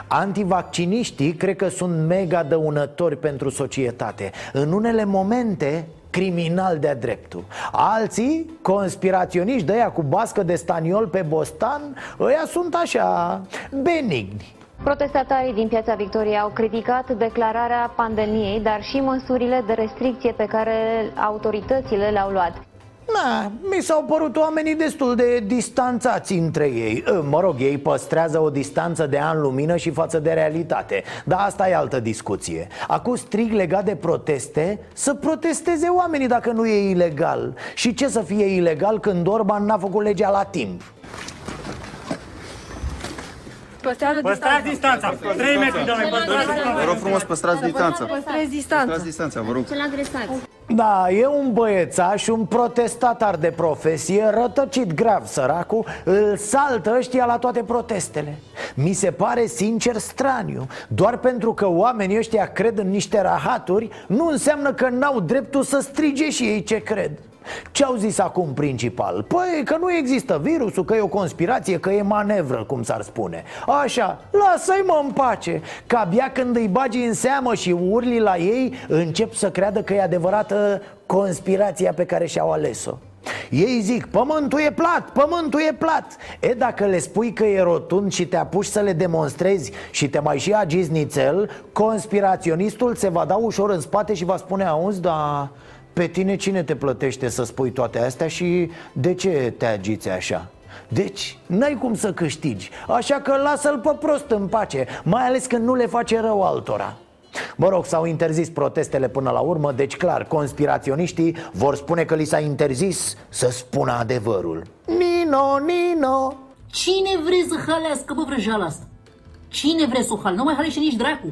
[0.07, 4.31] Antivacciniștii cred că sunt mega dăunători pentru societate.
[4.53, 11.25] În unele momente criminal de-a dreptul Alții, conspiraționiști de aia cu bască de staniol pe
[11.27, 11.81] bostan
[12.19, 13.41] Ăia sunt așa,
[13.81, 20.45] benigni Protestatarii din Piața Victoriei au criticat declararea pandemiei, dar și măsurile de restricție pe
[20.45, 20.75] care
[21.15, 22.68] autoritățile le-au luat.
[23.13, 27.03] Na, mi s-au părut oamenii destul de distanțați între ei.
[27.07, 31.03] Ă, Mă rog, ei păstrează o distanță de an lumină și față de realitate.
[31.25, 32.67] Dar asta e altă discuție.
[32.87, 37.55] Acum strig legat de proteste Să protesteze oamenii dacă nu e ilegal.
[37.75, 40.81] Și ce să fie ilegal când Orban n-a făcut legea la timp?
[43.81, 45.09] Păstrează păstrați distanța.
[45.37, 46.73] 3 metri, domnule, păstrați distanța.
[46.73, 48.05] Vă rog frumos, păstrați distanța.
[48.05, 48.85] Păstrați distanța.
[48.85, 49.67] Păstrați distanța, vă rog.
[49.67, 50.29] Să-l agresați.
[50.75, 57.37] Da, e un băiețaș, un protestatar de profesie, rătăcit grav săracul Îl saltă ăștia la
[57.37, 58.37] toate protestele
[58.73, 64.27] Mi se pare sincer straniu Doar pentru că oamenii ăștia cred în niște rahaturi Nu
[64.27, 67.11] înseamnă că n-au dreptul să strige și ei ce cred
[67.71, 69.25] ce au zis acum principal?
[69.27, 73.43] Păi că nu există virusul, că e o conspirație, că e manevră, cum s-ar spune.
[73.83, 75.61] Așa, lasă-i mă în pace.
[75.87, 79.93] Că abia când îi bagi în seamă și urli la ei Încep să creadă că
[79.93, 82.97] e adevărată conspirația pe care și-au ales-o.
[83.49, 86.15] Ei zic, pământul e plat, pământul e plat.
[86.39, 90.19] E, dacă le spui că e rotund și te apuci să le demonstrezi Și te
[90.19, 95.01] mai și agizi nițel Conspiraționistul se va da ușor în spate și va spune Auzi,
[95.01, 95.49] dar
[95.93, 100.47] pe tine cine te plătește să spui toate astea și de ce te agiți așa?
[100.87, 105.65] Deci, n-ai cum să câștigi Așa că lasă-l pe prost în pace Mai ales când
[105.65, 106.97] nu le face rău altora
[107.55, 112.25] Mă rog, s-au interzis protestele până la urmă Deci clar, conspiraționiștii vor spune că li
[112.25, 116.37] s-a interzis să spună adevărul Nino, Nino
[116.71, 118.88] Cine vrei să halească, bă, vrăjeala asta?
[119.49, 120.35] Cine vrea să o hal?
[120.35, 121.25] Nu mai halește nici dracu.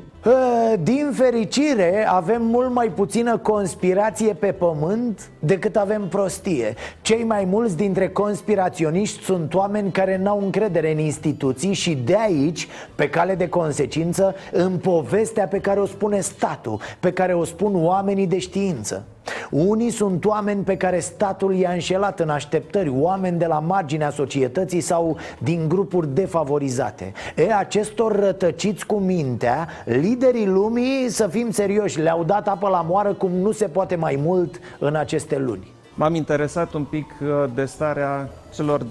[0.84, 6.76] Din fericire avem mult mai puțină conspirație pe pământ decât avem prostie.
[7.02, 12.68] Cei mai mulți dintre conspiraționiști sunt oameni care n-au încredere în instituții Și de aici,
[12.96, 17.86] pe cale de consecință, în povestea pe care o spune statul Pe care o spun
[17.86, 19.06] oamenii de știință
[19.50, 24.82] unii sunt oameni pe care statul i-a înșelat în așteptări Oameni de la marginea societății
[24.82, 27.14] sau din grupuri defavorizate.
[27.36, 33.14] E, acestor rătăciți cu mintea, liderii lumii, să fim serioși, le-au dat apă la moară
[33.14, 35.68] cum nu se poate mai mult în aceste luni.
[35.94, 38.86] M-am interesat un pic uh, de starea celor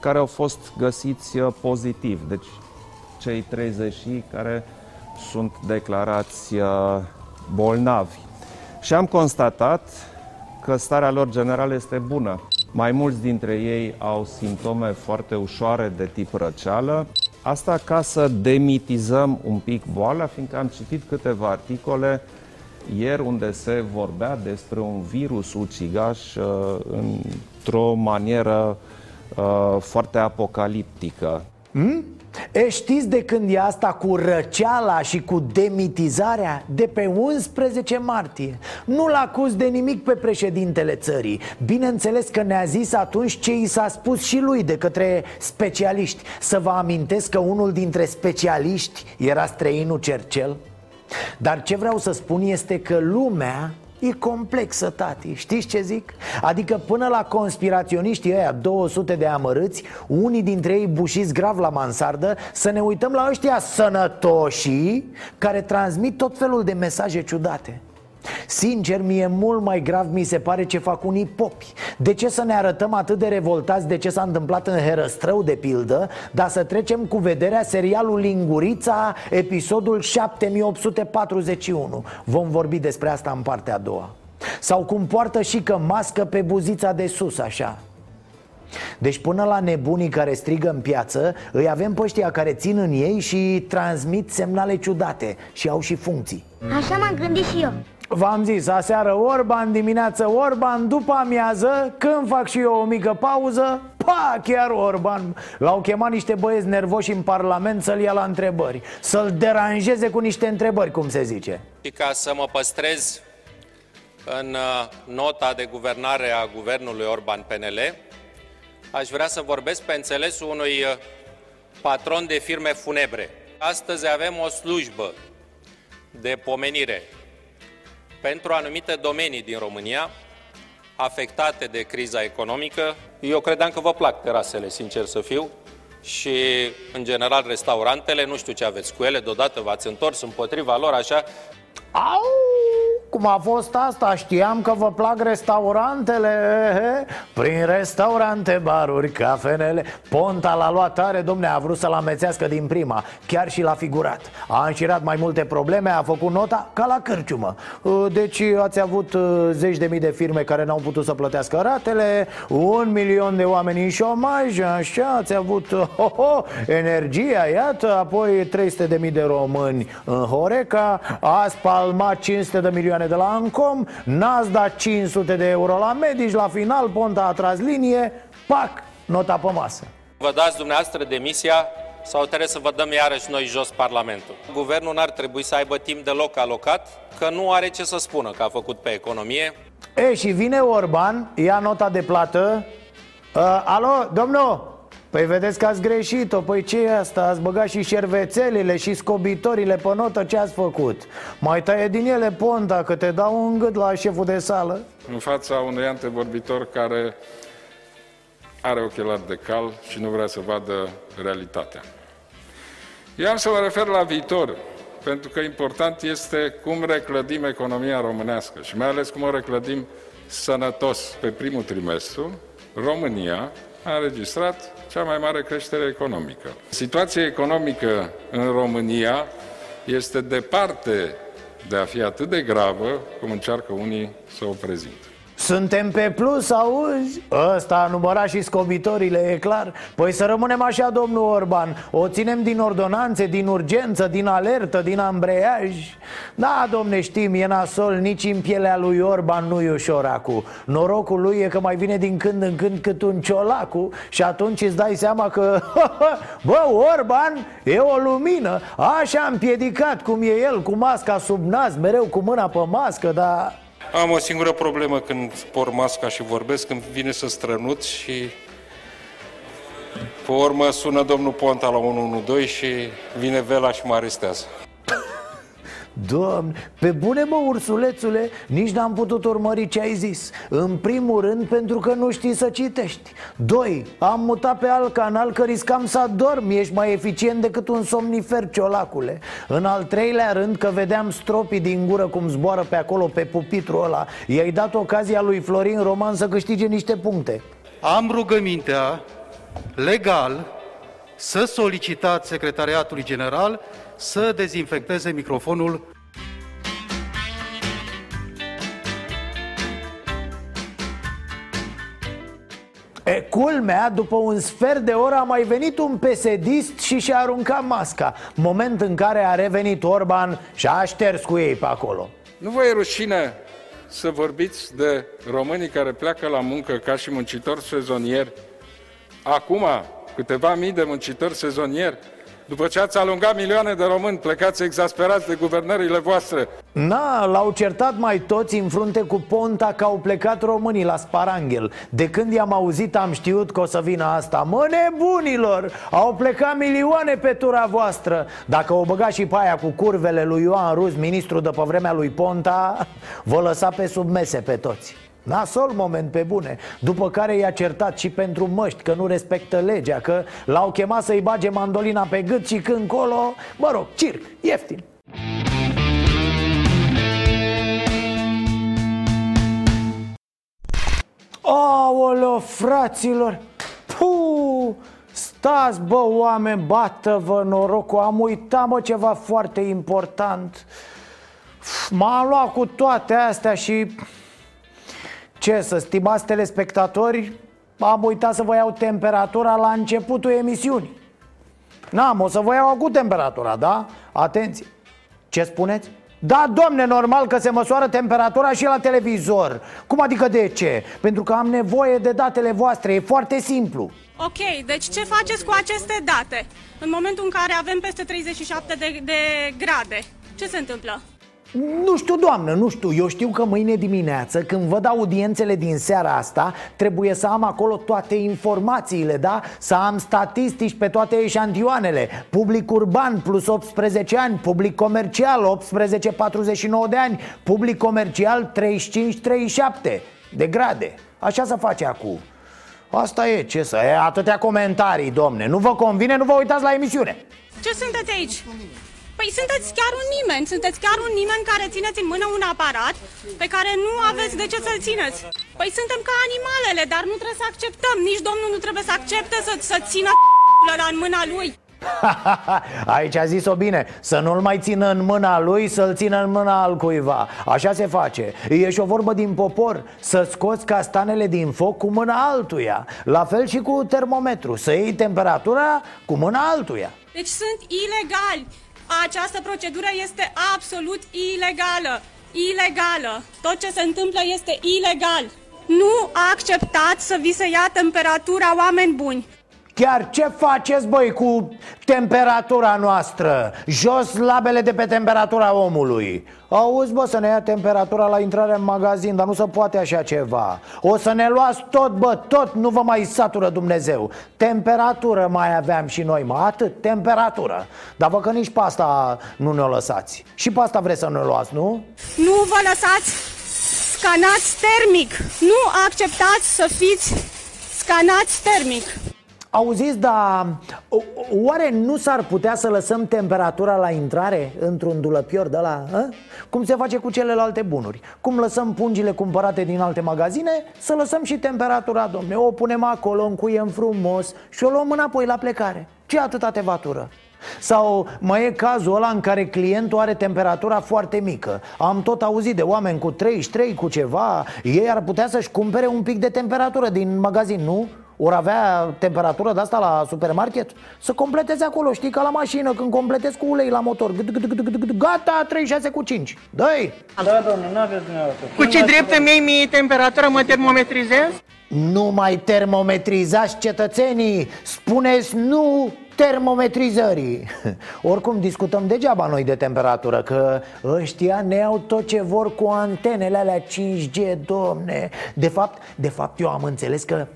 [0.00, 2.46] care au fost găsiți uh, pozitiv, deci
[3.20, 3.94] cei 30
[4.32, 4.64] care
[5.30, 6.98] sunt declarați uh,
[7.54, 8.18] bolnavi
[8.86, 9.88] și am constatat
[10.62, 12.40] că starea lor generală este bună.
[12.72, 17.06] Mai mulți dintre ei au simptome foarte ușoare de tip răceală.
[17.42, 22.22] Asta ca să demitizăm un pic boala, fiindcă am citit câteva articole
[22.96, 26.44] ieri unde se vorbea despre un virus ucigaș uh,
[26.90, 28.76] într-o manieră
[29.36, 31.44] uh, foarte apocaliptică.
[31.70, 32.04] Hmm?
[32.52, 36.64] E știți de când e asta cu răceala și cu demitizarea?
[36.74, 38.58] De pe 11 martie.
[38.84, 41.40] Nu-l acuz de nimic pe președintele țării.
[41.64, 46.22] Bineînțeles că ne-a zis atunci ce i s-a spus și lui de către specialiști.
[46.40, 50.56] Să vă amintesc că unul dintre specialiști era străinul Cercel.
[51.38, 53.74] Dar ce vreau să spun este că lumea
[54.08, 56.12] E complexă, tati, știți ce zic?
[56.42, 62.36] Adică până la conspiraționiștii ăia 200 de amărâți Unii dintre ei bușiți grav la mansardă
[62.52, 67.80] Să ne uităm la ăștia sănătoșii Care transmit tot felul de mesaje ciudate
[68.46, 71.72] Sincer, mie mult mai grav mi se pare ce fac unii popi.
[71.96, 75.52] De ce să ne arătăm atât de revoltați de ce s-a întâmplat în Herăstrău, de
[75.52, 76.08] pildă?
[76.32, 83.74] Dar să trecem cu vederea serialul Lingurița, episodul 7841 Vom vorbi despre asta în partea
[83.74, 84.10] a doua.
[84.60, 87.78] Sau cum poartă și că mască pe buzița de sus, așa.
[88.98, 92.92] Deci până la nebunii care strigă în piață Îi avem pe ăștia care țin în
[92.92, 96.44] ei și transmit semnale ciudate Și au și funcții.
[96.76, 97.72] Așa m-am gândit și eu
[98.08, 103.80] V-am zis, aseară Orban, dimineață Orban, după amiază, când fac și eu o mică pauză,
[103.96, 105.36] pa, chiar Orban.
[105.58, 110.46] L-au chemat niște băieți nervoși în Parlament să-l ia la întrebări Să-l deranjeze cu niște
[110.46, 111.60] întrebări, cum se zice.
[111.84, 113.20] Și ca să mă păstrez
[114.40, 117.78] în uh, nota de guvernare a guvernului Orban-PNL
[118.90, 120.96] Aș vrea să vorbesc pe înțelesul unui uh,
[121.80, 123.30] patron de firme funebre.
[123.58, 125.12] Astăzi avem o slujbă
[126.10, 127.02] de pomenire
[128.30, 130.10] pentru anumite domenii din România
[130.96, 132.96] afectate de criza economică.
[133.20, 135.50] Eu credeam că vă plac terasele, sincer să fiu,
[136.02, 136.36] și,
[136.92, 141.24] în general, restaurantele, nu știu ce aveți cu ele, deodată v-ați întors împotriva lor, așa.
[141.96, 142.46] Au!
[143.16, 144.14] Cum a fost asta?
[144.14, 146.30] Știam că vă plac restaurantele
[147.34, 153.04] Prin restaurante, baruri, cafenele Ponta l-a luat tare, domne, a vrut să-l amețească din prima
[153.26, 157.54] Chiar și l-a figurat A înșirat mai multe probleme, a făcut nota ca la cârciumă
[157.82, 161.60] uh, Deci ați avut uh, zeci de mii de firme care n-au putut să plătească
[161.62, 168.46] ratele Un milion de oameni în șomaj, așa, ați avut ho, ho, energia, iată Apoi
[168.46, 171.56] 300 de mii de români în Horeca Ați
[171.86, 176.32] palmat 500 de milioane milioane de la Ancom N-ați dat 500 de euro la medici
[176.32, 178.12] La final Ponta a tras linie
[178.46, 178.70] Pac,
[179.04, 179.84] nota pe masă
[180.18, 181.66] Vă dați dumneavoastră demisia
[182.04, 184.34] sau trebuie să vă dăm iarăși noi jos Parlamentul.
[184.52, 188.42] Guvernul n-ar trebui să aibă timp deloc alocat, că nu are ce să spună că
[188.42, 189.54] a făcut pe economie.
[189.94, 192.64] E, și vine Orban, ia nota de plată.
[193.34, 194.75] Uh, alo, domnul,
[195.10, 197.22] Păi vedeți că ați greșit-o, păi ce e asta?
[197.22, 201.02] Ați băgat și șervețelile și scobitorile pe notă, ce ați făcut?
[201.38, 204.80] Mai taie din ele ponta, că te dau un gât la șeful de sală.
[205.12, 207.16] În fața unui antevorbitor care
[208.60, 210.88] are ochelari de cal și nu vrea să vadă
[211.22, 211.80] realitatea.
[213.16, 214.56] Eu am să mă refer la viitor,
[215.04, 219.86] pentru că important este cum reclădim economia românească și mai ales cum o reclădim
[220.26, 221.16] sănătos.
[221.20, 222.30] Pe primul trimestru,
[222.74, 223.52] România
[223.84, 226.48] a înregistrat cea mai mare creștere economică.
[226.68, 229.26] Situația economică în România
[229.84, 231.14] este departe
[231.68, 235.06] de a fi atât de gravă cum încearcă unii să o prezintă.
[235.36, 237.22] Suntem pe plus, auzi?
[237.54, 239.72] Ăsta a numărat și scobitorile, e clar.
[239.94, 241.76] Păi să rămânem așa, domnul Orban.
[241.90, 245.96] O ținem din ordonanțe, din urgență, din alertă, din ambreiaj.
[246.34, 251.20] Da, domne, știm, e nasol Nici în pielea lui Orban nu e ușor acu Norocul
[251.20, 254.76] lui e că mai vine din când în când cât un ciolacu Și atunci îți
[254.76, 255.60] dai seama că
[256.46, 258.60] Bă, Orban e o lumină.
[259.00, 263.65] Așa împiedicat cum e el, cu masca sub nas Mereu cu mâna pe mască, dar
[263.92, 268.28] am o singură problemă când por masca și vorbesc, când vine să strănut și
[270.26, 274.46] pe urmă sună domnul Ponta la 112 și vine Vela și mă arestează.
[276.06, 280.30] Doamne, pe bune mă, ursulețule, nici n-am putut urmări ce ai zis.
[280.48, 283.12] În primul rând pentru că nu știi să citești.
[283.36, 286.50] Doi, am mutat pe alt canal că riscam să adorm.
[286.50, 289.20] Ești mai eficient decât un somnifer, ciolacule.
[289.48, 293.78] În al treilea rând că vedeam stropii din gură cum zboară pe acolo, pe pupitru
[293.84, 294.06] ăla.
[294.26, 297.42] I-ai dat ocazia lui Florin Roman să câștige niște puncte.
[297.80, 299.00] Am rugămintea
[299.74, 300.46] legal
[301.16, 303.60] să solicitați Secretariatului General
[303.96, 305.94] să dezinfecteze microfonul.
[313.04, 317.66] E, culmea, după un sfert de oră a mai venit un pesedist și și-a aruncat
[317.66, 318.14] masca.
[318.34, 322.08] Moment în care a revenit Orban și a șters cu ei pe acolo.
[322.38, 323.34] Nu vă e rușine
[323.88, 328.32] să vorbiți de românii care pleacă la muncă ca și muncitori sezonieri
[329.28, 329.64] Acum,
[330.16, 331.98] câteva mii de muncitori sezonieri.
[332.48, 336.48] După ce ați alungat milioane de români plecați exasperați de guvernările voastre.
[336.72, 341.72] Na, l-au certat mai toți în frunte cu Ponta că au plecat românii la Sparanghel.
[341.88, 344.46] De când i-am auzit am știut că o să vină asta.
[344.48, 348.26] Mă nebunilor, au plecat milioane pe tura voastră.
[348.46, 351.92] Dacă o băga și pe aia cu curvele lui Ioan Rus, ministru de pe vremea
[351.92, 352.86] lui Ponta
[353.22, 358.10] Vă lăsa pe submese pe toți Nasol moment pe bune După care i-a certat și
[358.10, 362.56] pentru măști Că nu respectă legea Că l-au chemat să-i bage mandolina pe gât Și
[362.56, 364.84] când colo, mă rog, circ, ieftin.
[371.40, 373.38] Aoleo, fraților!
[373.86, 374.74] Puh,
[375.12, 377.98] stați bă oameni, bată-vă norocul!
[377.98, 380.66] Am uitat mă ceva foarte important.
[381.90, 383.86] M-am luat cu toate astea și
[385.46, 387.32] ce să, stimați telespectatori,
[387.78, 390.96] am uitat să vă iau temperatura la începutul emisiunii
[391.90, 393.86] N-am, o să vă iau cu temperatura, da?
[394.12, 394.66] Atenție!
[395.28, 395.90] Ce spuneți?
[396.18, 400.84] Da, domne, normal că se măsoară temperatura și la televizor Cum adică de ce?
[401.00, 405.52] Pentru că am nevoie de datele voastre, e foarte simplu Ok, deci ce faceți cu
[405.56, 406.46] aceste date?
[406.80, 409.12] În momentul în care avem peste 37 de, de
[409.58, 409.98] grade,
[410.34, 411.00] ce se întâmplă?
[411.84, 412.92] Nu știu, doamnă, nu știu.
[412.92, 417.76] Eu știu că mâine dimineață, când văd audiențele din seara asta Trebuie să am acolo
[417.76, 419.40] toate informațiile, da?
[419.58, 422.08] Să am statistici pe toate eșantioanele.
[422.30, 428.52] Public urban plus 18 ani Public comercial 18-49 de ani Public comercial
[429.88, 430.00] 35-37
[430.36, 430.94] de grade.
[431.18, 432.18] Așa se face acum.
[432.90, 435.46] Asta e, ce să e, atâtea comentarii, domne.
[435.46, 437.16] Nu vă convine, nu vă uitați la emisiune.
[437.62, 438.44] Ce sunteți aici?
[439.18, 442.96] Păi sunteți chiar un nimeni, sunteți chiar un nimeni care țineți în mână un aparat
[443.40, 445.18] pe care nu aveți de ce să-l țineți.
[445.58, 449.36] Păi suntem ca animalele, dar nu trebuie să acceptăm, nici domnul nu trebuie să accepte
[449.46, 450.10] să, să țină
[450.80, 451.48] la în mâna lui.
[452.96, 456.62] Aici a zis-o bine Să nu-l mai țină în mâna lui Să-l țină în mâna
[456.62, 458.32] al cuiva Așa se face.
[458.48, 462.86] E și o vorbă din popor Să scoți castanele din foc cu mâna altuia.
[463.04, 466.90] La fel și cu termometru Să iei temperatura cu mâna altuia.
[467.12, 468.46] Deci sunt ilegali
[469.04, 472.02] această procedură este absolut ilegală.
[472.32, 473.22] Ilegală.
[473.42, 475.24] Tot ce se întâmplă este ilegal.
[475.66, 479.26] Nu acceptați să vi se ia temperatura oameni buni.
[479.80, 481.48] Chiar ce faceți, băi, cu
[481.84, 483.52] temperatura noastră?
[483.66, 486.26] Jos labele de pe temperatura omului.
[486.48, 490.02] Auzi, bă, să ne ia temperatura la intrare în magazin Dar nu se poate așa
[490.02, 490.60] ceva.
[490.80, 494.10] O să ne luați tot, bă, tot Nu vă mai satură Dumnezeu.
[494.36, 497.66] Temperatură mai aveam și noi, mă, atât, temperatură.
[497.96, 500.24] Dar vă că nici pe asta nu ne-o lăsați.
[500.34, 501.84] Și pe asta vreți să ne luați, nu?
[502.16, 503.12] Nu vă lăsați
[503.96, 505.10] scanați termic.
[505.40, 507.14] Nu acceptați să fiți
[507.78, 509.14] scanați termic
[509.56, 510.46] Auziți, dar
[511.42, 516.08] oare nu s-ar putea să lăsăm temperatura la intrare într-un dulăpior de la, a?
[516.50, 521.24] Cum se face cu celelalte bunuri Cum lăsăm pungile cumpărate din alte magazine Să lăsăm
[521.24, 526.20] și temperatura, domne O punem acolo, încuiem frumos Și o luăm înapoi la plecare Ce
[526.20, 527.08] atâta tevatură?
[527.60, 532.56] Sau mai e cazul ăla în care clientul are temperatura foarte mică Am tot auzit
[532.56, 536.88] de oameni cu 33, cu ceva Ei ar putea să-și cumpere un pic de temperatură
[536.88, 537.88] din magazin, nu?
[538.16, 540.70] Ori avea temperatură de asta la supermarket?
[541.00, 544.12] Să completeze acolo, știi, ca la mașină Când completezi cu ulei la motor.
[544.98, 546.92] Gata, 36 cu 5 Dă-i!
[547.24, 548.46] Da, domnule, nu aveți dumneavoastră.
[548.56, 551.42] Cu ce drept îmi iei mie temperatura, mă termometrizez?
[551.68, 554.48] Nu mai termometrizați cetățenii!
[554.62, 557.46] Spuneți nu termometrizării!
[558.02, 563.36] Oricum discutăm degeaba noi de temperatură Că ăștia ne iau tot ce vor cu antenele
[563.36, 565.10] alea 5G, domne!
[565.34, 567.26] De fapt, de fapt eu am înțeles că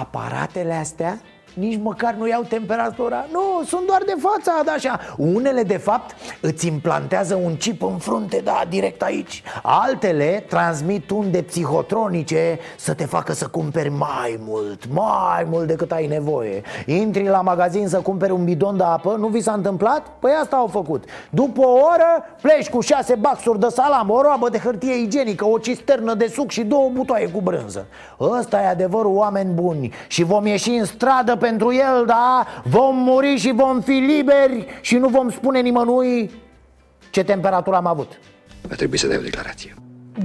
[0.00, 1.18] aparatele astea
[1.54, 3.26] nici măcar nu iau temperatura.
[3.32, 5.00] Nu, sunt doar de față, așa.
[5.16, 9.42] Unele, de fapt, îți implantează un chip în frunte, da, direct aici.
[9.62, 16.06] Altele transmit unde psihotronice să te facă să cumperi mai mult Mai mult decât ai
[16.06, 16.62] nevoie.
[16.86, 20.06] Intri la magazin să cumperi un bidon de apă Nu vi s-a întâmplat?
[20.18, 21.04] Păi asta au făcut.
[21.30, 25.58] După o oră pleci cu șase baxuri de salam O roabă de hârtie igienică O
[25.58, 27.86] cisternă de suc și două butoaie cu brânză.
[28.20, 32.46] Ăsta e adevărul oameni buni Și vom ieși în stradă pentru el, da?
[32.64, 36.30] Vom muri și vom fi liberi și nu vom spune nimănui
[37.10, 38.20] ce temperatură am avut
[38.68, 39.74] Va trebui să dai o declarație.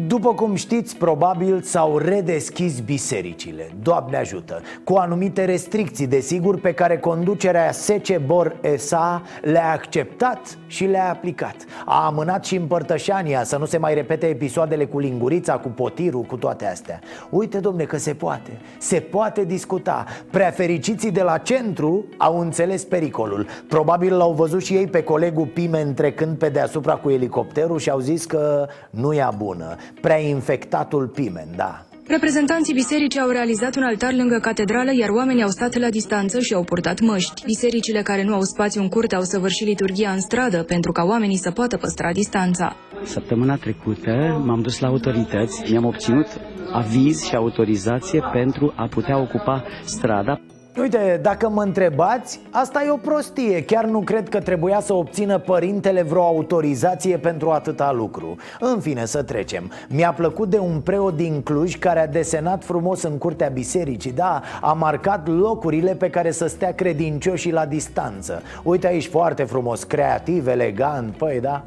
[0.08, 4.62] După cum știți, probabil s-au redeschis bisericile, Doamne ajută!
[4.84, 11.56] Cu anumite restricții, desigur, pe care conducerea Sece Bor SA le-a acceptat și le-a aplicat.
[11.86, 16.38] A amânat și împărtășania, să nu se mai repete episoadele cu lingurița, cu potirul, cu
[16.38, 17.00] toate astea.
[17.30, 20.06] Uite, domne, că se poate, se poate discuta.
[20.32, 23.48] Prea fericiții de la centru au înțeles pericolul.
[23.68, 28.00] Probabil l-au văzut și ei pe colegul Pimen trecând pe deasupra cu elicopterul și au
[28.00, 34.14] zis că nu e bună Prea infectatul Pimen, da Reprezentanții bisericii au realizat un altar
[34.14, 37.44] lângă catedrală, iar oamenii au stat la distanță și au purtat măști.
[37.46, 41.38] Bisericile care nu au spațiu în curte au săvârșit liturghia în stradă pentru ca oamenii
[41.38, 42.76] să poată păstra distanța.
[43.04, 46.28] Săptămâna trecută m-am dus la autorități, mi-am obținut
[46.72, 50.42] aviz și autorizație pentru a putea ocupa strada.
[50.80, 53.64] Uite, dacă mă întrebați, asta e o prostie.
[53.64, 58.36] Chiar nu cred că trebuia să obțină părintele vreo autorizație pentru atâta lucru.
[58.60, 59.72] În fine, să trecem.
[59.90, 64.12] Mi-a plăcut de un preot din Cluj care a desenat frumos în curtea bisericii.
[64.12, 68.42] Da, a marcat locurile pe care să stea credincioșii la distanță.
[68.64, 71.64] Uite aici foarte frumos, creativ, elegant, păi da.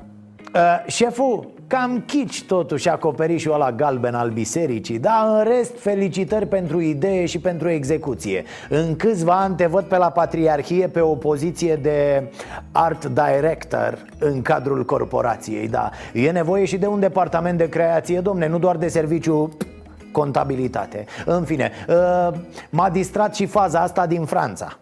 [0.55, 4.99] Uh, Șeful, Cam chici totuși acoperișul ăla galben al bisericii.
[4.99, 8.45] Dar în rest felicitări pentru idee și pentru execuție.
[8.69, 12.31] În câțiva ani te văd pe la Patriarhie pe o poziție de
[12.73, 18.49] art director în cadrul corporației Da, e nevoie și de un departament de creație, domne,
[18.49, 19.57] nu doar de serviciu
[20.13, 21.05] contabilitate.
[21.25, 22.39] În fine, uh,
[22.71, 24.79] m-a distrat și faza asta din Franța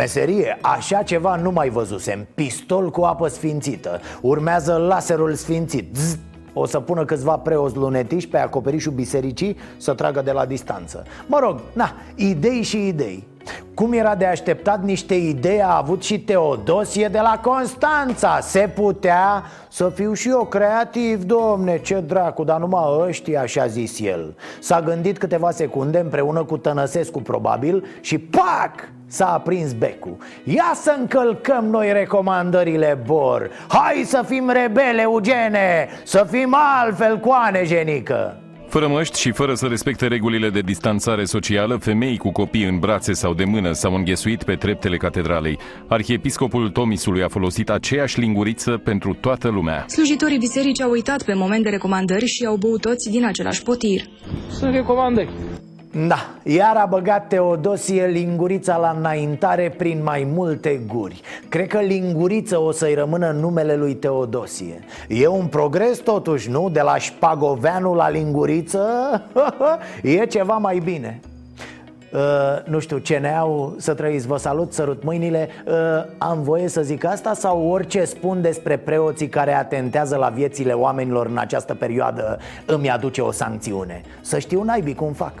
[0.00, 2.26] Meserie, așa ceva nu mai văzusem.
[2.34, 4.00] Pistol cu apă sfințită.
[4.20, 5.96] Urmează laserul sfințit.
[5.96, 6.18] Zzz.
[6.52, 11.04] O să pună câțiva preoți lunetiși pe acoperișul bisericii Să tragă de la distanță.
[11.26, 13.26] Mă rog, na, idei și idei.
[13.74, 18.38] Cum era de așteptat, niște idei a avut și Teodosie de la Constanța.
[18.40, 24.00] Se putea să fiu și eu creativ, domne, ce dracu Dar numai ăștia, așa zis
[24.00, 24.36] el.
[24.60, 28.98] S-a gândit câteva secunde împreună cu Tănăsescu probabil Și pac!
[29.10, 36.26] S-a aprins becul Ia să încălcăm noi recomandările Bor Hai să fim rebele, Eugene Să
[36.30, 38.40] fim altfel coane, genică
[38.70, 43.12] fără măști și fără să respecte regulile de distanțare socială, femei cu copii în brațe
[43.12, 45.58] sau de mână s-au înghesuit pe treptele catedralei.
[45.88, 49.84] Arhiepiscopul Tomisului a folosit aceeași linguriță pentru toată lumea.
[49.88, 54.02] Slujitorii bisericii au uitat pe moment de recomandări și au băut toți din același potir.
[54.50, 55.28] Sunt recomandări.
[55.92, 61.20] Da, iar a băgat Teodosie lingurița la înaintare prin mai multe guri.
[61.48, 64.84] Cred că linguriță o să-i rămână numele lui Teodosie.
[65.08, 66.68] E un progres totuși, nu?
[66.68, 68.88] De la șpagoveanu la linguriță?
[70.02, 71.20] E ceva mai bine.
[72.12, 72.18] Uh,
[72.64, 75.48] nu știu, ce neau să trăiți, vă salut, sărut mâinile.
[75.66, 75.74] Uh,
[76.18, 81.26] Am voie să zic asta sau orice spun despre preoții care atentează la viețile oamenilor
[81.26, 84.00] în această perioadă îmi aduce o sancțiune?
[84.20, 85.32] Să știu naibii cum fac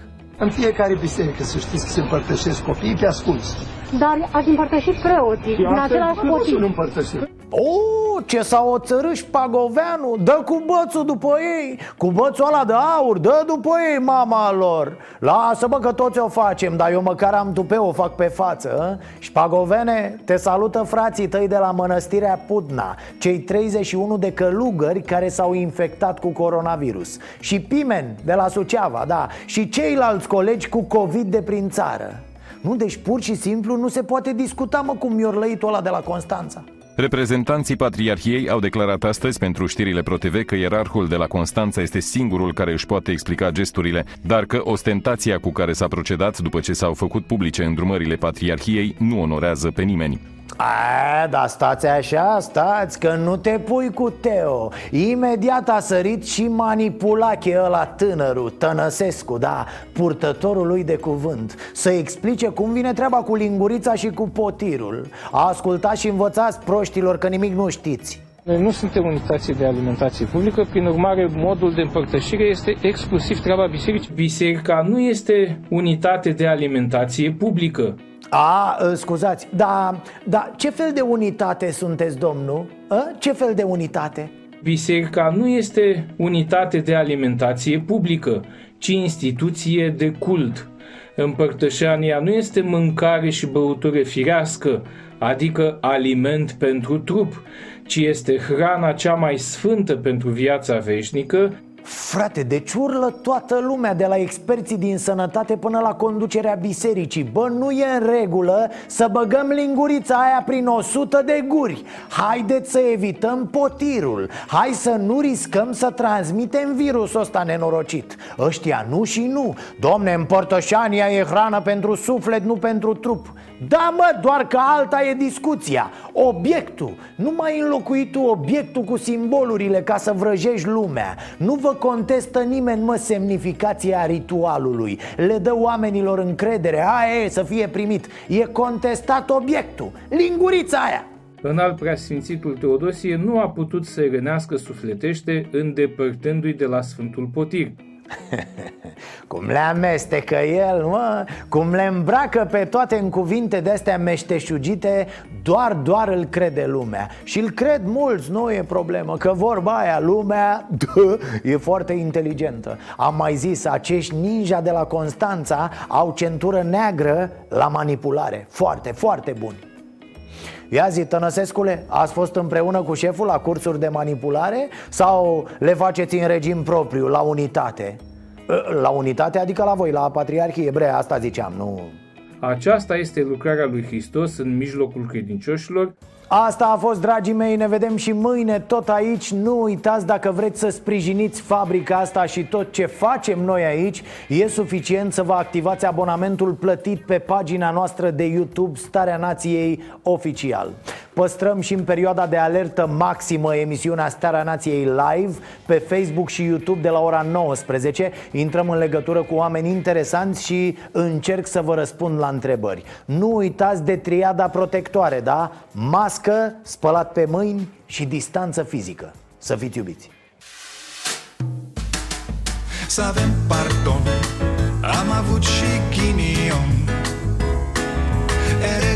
[0.44, 3.56] în fiecare biserică, să știți că se împărtășesc copiii pe ascuns.
[3.98, 5.56] Dar ați împărtășit preoții.
[5.64, 6.58] În același motiv.
[6.58, 7.28] Nu împărtășim.
[7.52, 13.18] O, ce s-a oțărât Pagoveanu Dă cu bățul după ei Cu bățul ăla de aur
[13.18, 14.96] Dă după ei mama lor.
[15.18, 19.00] Lasă bă că toți o facem Dar eu măcar am tupeu, o fac pe față
[19.18, 25.28] Și Pagovene, te salută frații tăi de la mănăstirea Pudna Cei 31 de călugări care
[25.28, 27.16] s-au infectat cu coronavirus.
[27.40, 32.20] Și Pimen de la Suceava, da Și ceilalți colegi cu COVID de prin țară
[32.60, 36.00] nu, deci pur și simplu nu se poate discuta, mă, cum miorlăitul ăla de la
[36.00, 36.64] Constanța
[37.00, 42.54] Reprezentanții Patriarhiei au declarat astăzi pentru știrile ProTV că ierarhul de la Constanța este singurul
[42.54, 46.94] care își poate explica gesturile, dar că ostentația cu care s-a procedat după ce s-au
[46.94, 50.20] făcut publice îndrumările Patriarhiei nu onorează pe nimeni.
[50.62, 56.48] A, dar stați așa, stați, că nu te pui cu Teo Imediat a sărit și
[56.48, 63.34] manipulache ăla tânărul, Tănăsescu, da, purtătorul lui de cuvânt Să explice cum vine treaba cu
[63.34, 69.04] lingurița și cu potirul Ascultați și învățați proștilor că nimic nu știți noi nu suntem
[69.04, 74.12] unitație de alimentație publică, prin urmare, modul de împărtășire este exclusiv treaba bisericii.
[74.14, 77.96] Biserica nu este unitate de alimentație publică.
[78.30, 82.66] A, ă, scuzați, dar da, ce fel de unitate sunteți, domnul?
[82.88, 83.10] A?
[83.18, 84.30] Ce fel de unitate?
[84.62, 88.44] Biserica nu este unitate de alimentație publică,
[88.78, 90.68] ci instituție de cult.
[91.16, 94.82] Împărtășania nu este mâncare și băutură firească,
[95.18, 97.42] adică aliment pentru trup,
[97.86, 101.52] ci este hrana cea mai sfântă pentru viața veșnică
[101.90, 107.22] Frate, deci urlă toată lumea De la experții din sănătate până la conducerea bisericii?
[107.22, 111.84] Bă, nu e în regulă să băgăm lingurița aia prin 100 de guri.
[112.08, 114.30] Haideți să evităm potirul.
[114.46, 118.16] Hai să nu riscăm să transmitem virusul ăsta nenorocit.
[118.38, 119.54] Ăștia nu și nu.
[119.80, 123.26] Domne, împărtășania e hrană pentru suflet, nu pentru trup.
[123.68, 125.90] Da, mă, doar că alta e discuția.
[126.12, 126.92] Obiectul.
[127.14, 131.16] Nu mai înlocui tu obiectul cu simbolurile ca să vrăjești lumea.
[131.36, 134.98] Nu vă contestă nimeni, mă, semnificația ritualului.
[135.16, 136.76] Le dă oamenilor încredere.
[136.76, 138.06] Aia e, să fie primit.
[138.28, 139.90] E contestat obiectul.
[140.08, 141.04] Lingurița aia.
[141.42, 147.70] În al preasfințitul Teodosie nu a putut să rănească sufletește îndepărtându-i de la Sfântul Potir.
[149.26, 151.24] Cum le amestecă el, mă?
[151.48, 155.06] Cum le îmbracă pe toate în cuvinte de-astea meșteșugite
[155.42, 157.08] Doar, doar îl crede lumea.
[157.24, 162.78] Și îl cred mulți, nu e problemă Că vorba aia, lumea dă, e foarte inteligentă.
[162.96, 168.46] Am mai zis, acești ninja de la Constanța Au centură neagră la manipulare.
[168.48, 169.69] Foarte, foarte buni
[170.72, 174.68] Ia zi, Tănăsescule, ați fost împreună cu șeful la cursuri de manipulare?
[174.88, 177.96] Sau le faceți în regim propriu, la unitate?
[178.82, 181.80] La unitate, adică la voi, la Patriarhie Bre, asta ziceam, nu...
[182.40, 185.94] Aceasta este lucrarea lui Hristos în mijlocul credincioșilor
[186.32, 189.32] Asta a fost, dragii mei, ne vedem și mâine tot aici.
[189.32, 194.48] Nu uitați, dacă vreți să sprijiniți fabrica asta și tot ce facem noi aici E
[194.48, 200.72] suficient să vă activați abonamentul plătit pe pagina noastră de YouTube Starea Nației Oficial
[201.20, 205.34] Păstrăm și în perioada de alertă maximă emisiunea Starea Nației live
[205.66, 210.76] Pe Facebook și YouTube de la ora 19 Intrăm în legătură cu oameni interesanți și
[210.90, 212.84] încerc să vă răspund la întrebări.
[213.04, 215.52] Nu uitați de triada protectoare, da?
[215.72, 219.12] Mască mască, spălat pe mâini și distanță fizică.
[219.38, 220.10] Să fiți iubiți!
[222.88, 224.02] Să avem pardon
[224.82, 226.79] Am avut și ghinion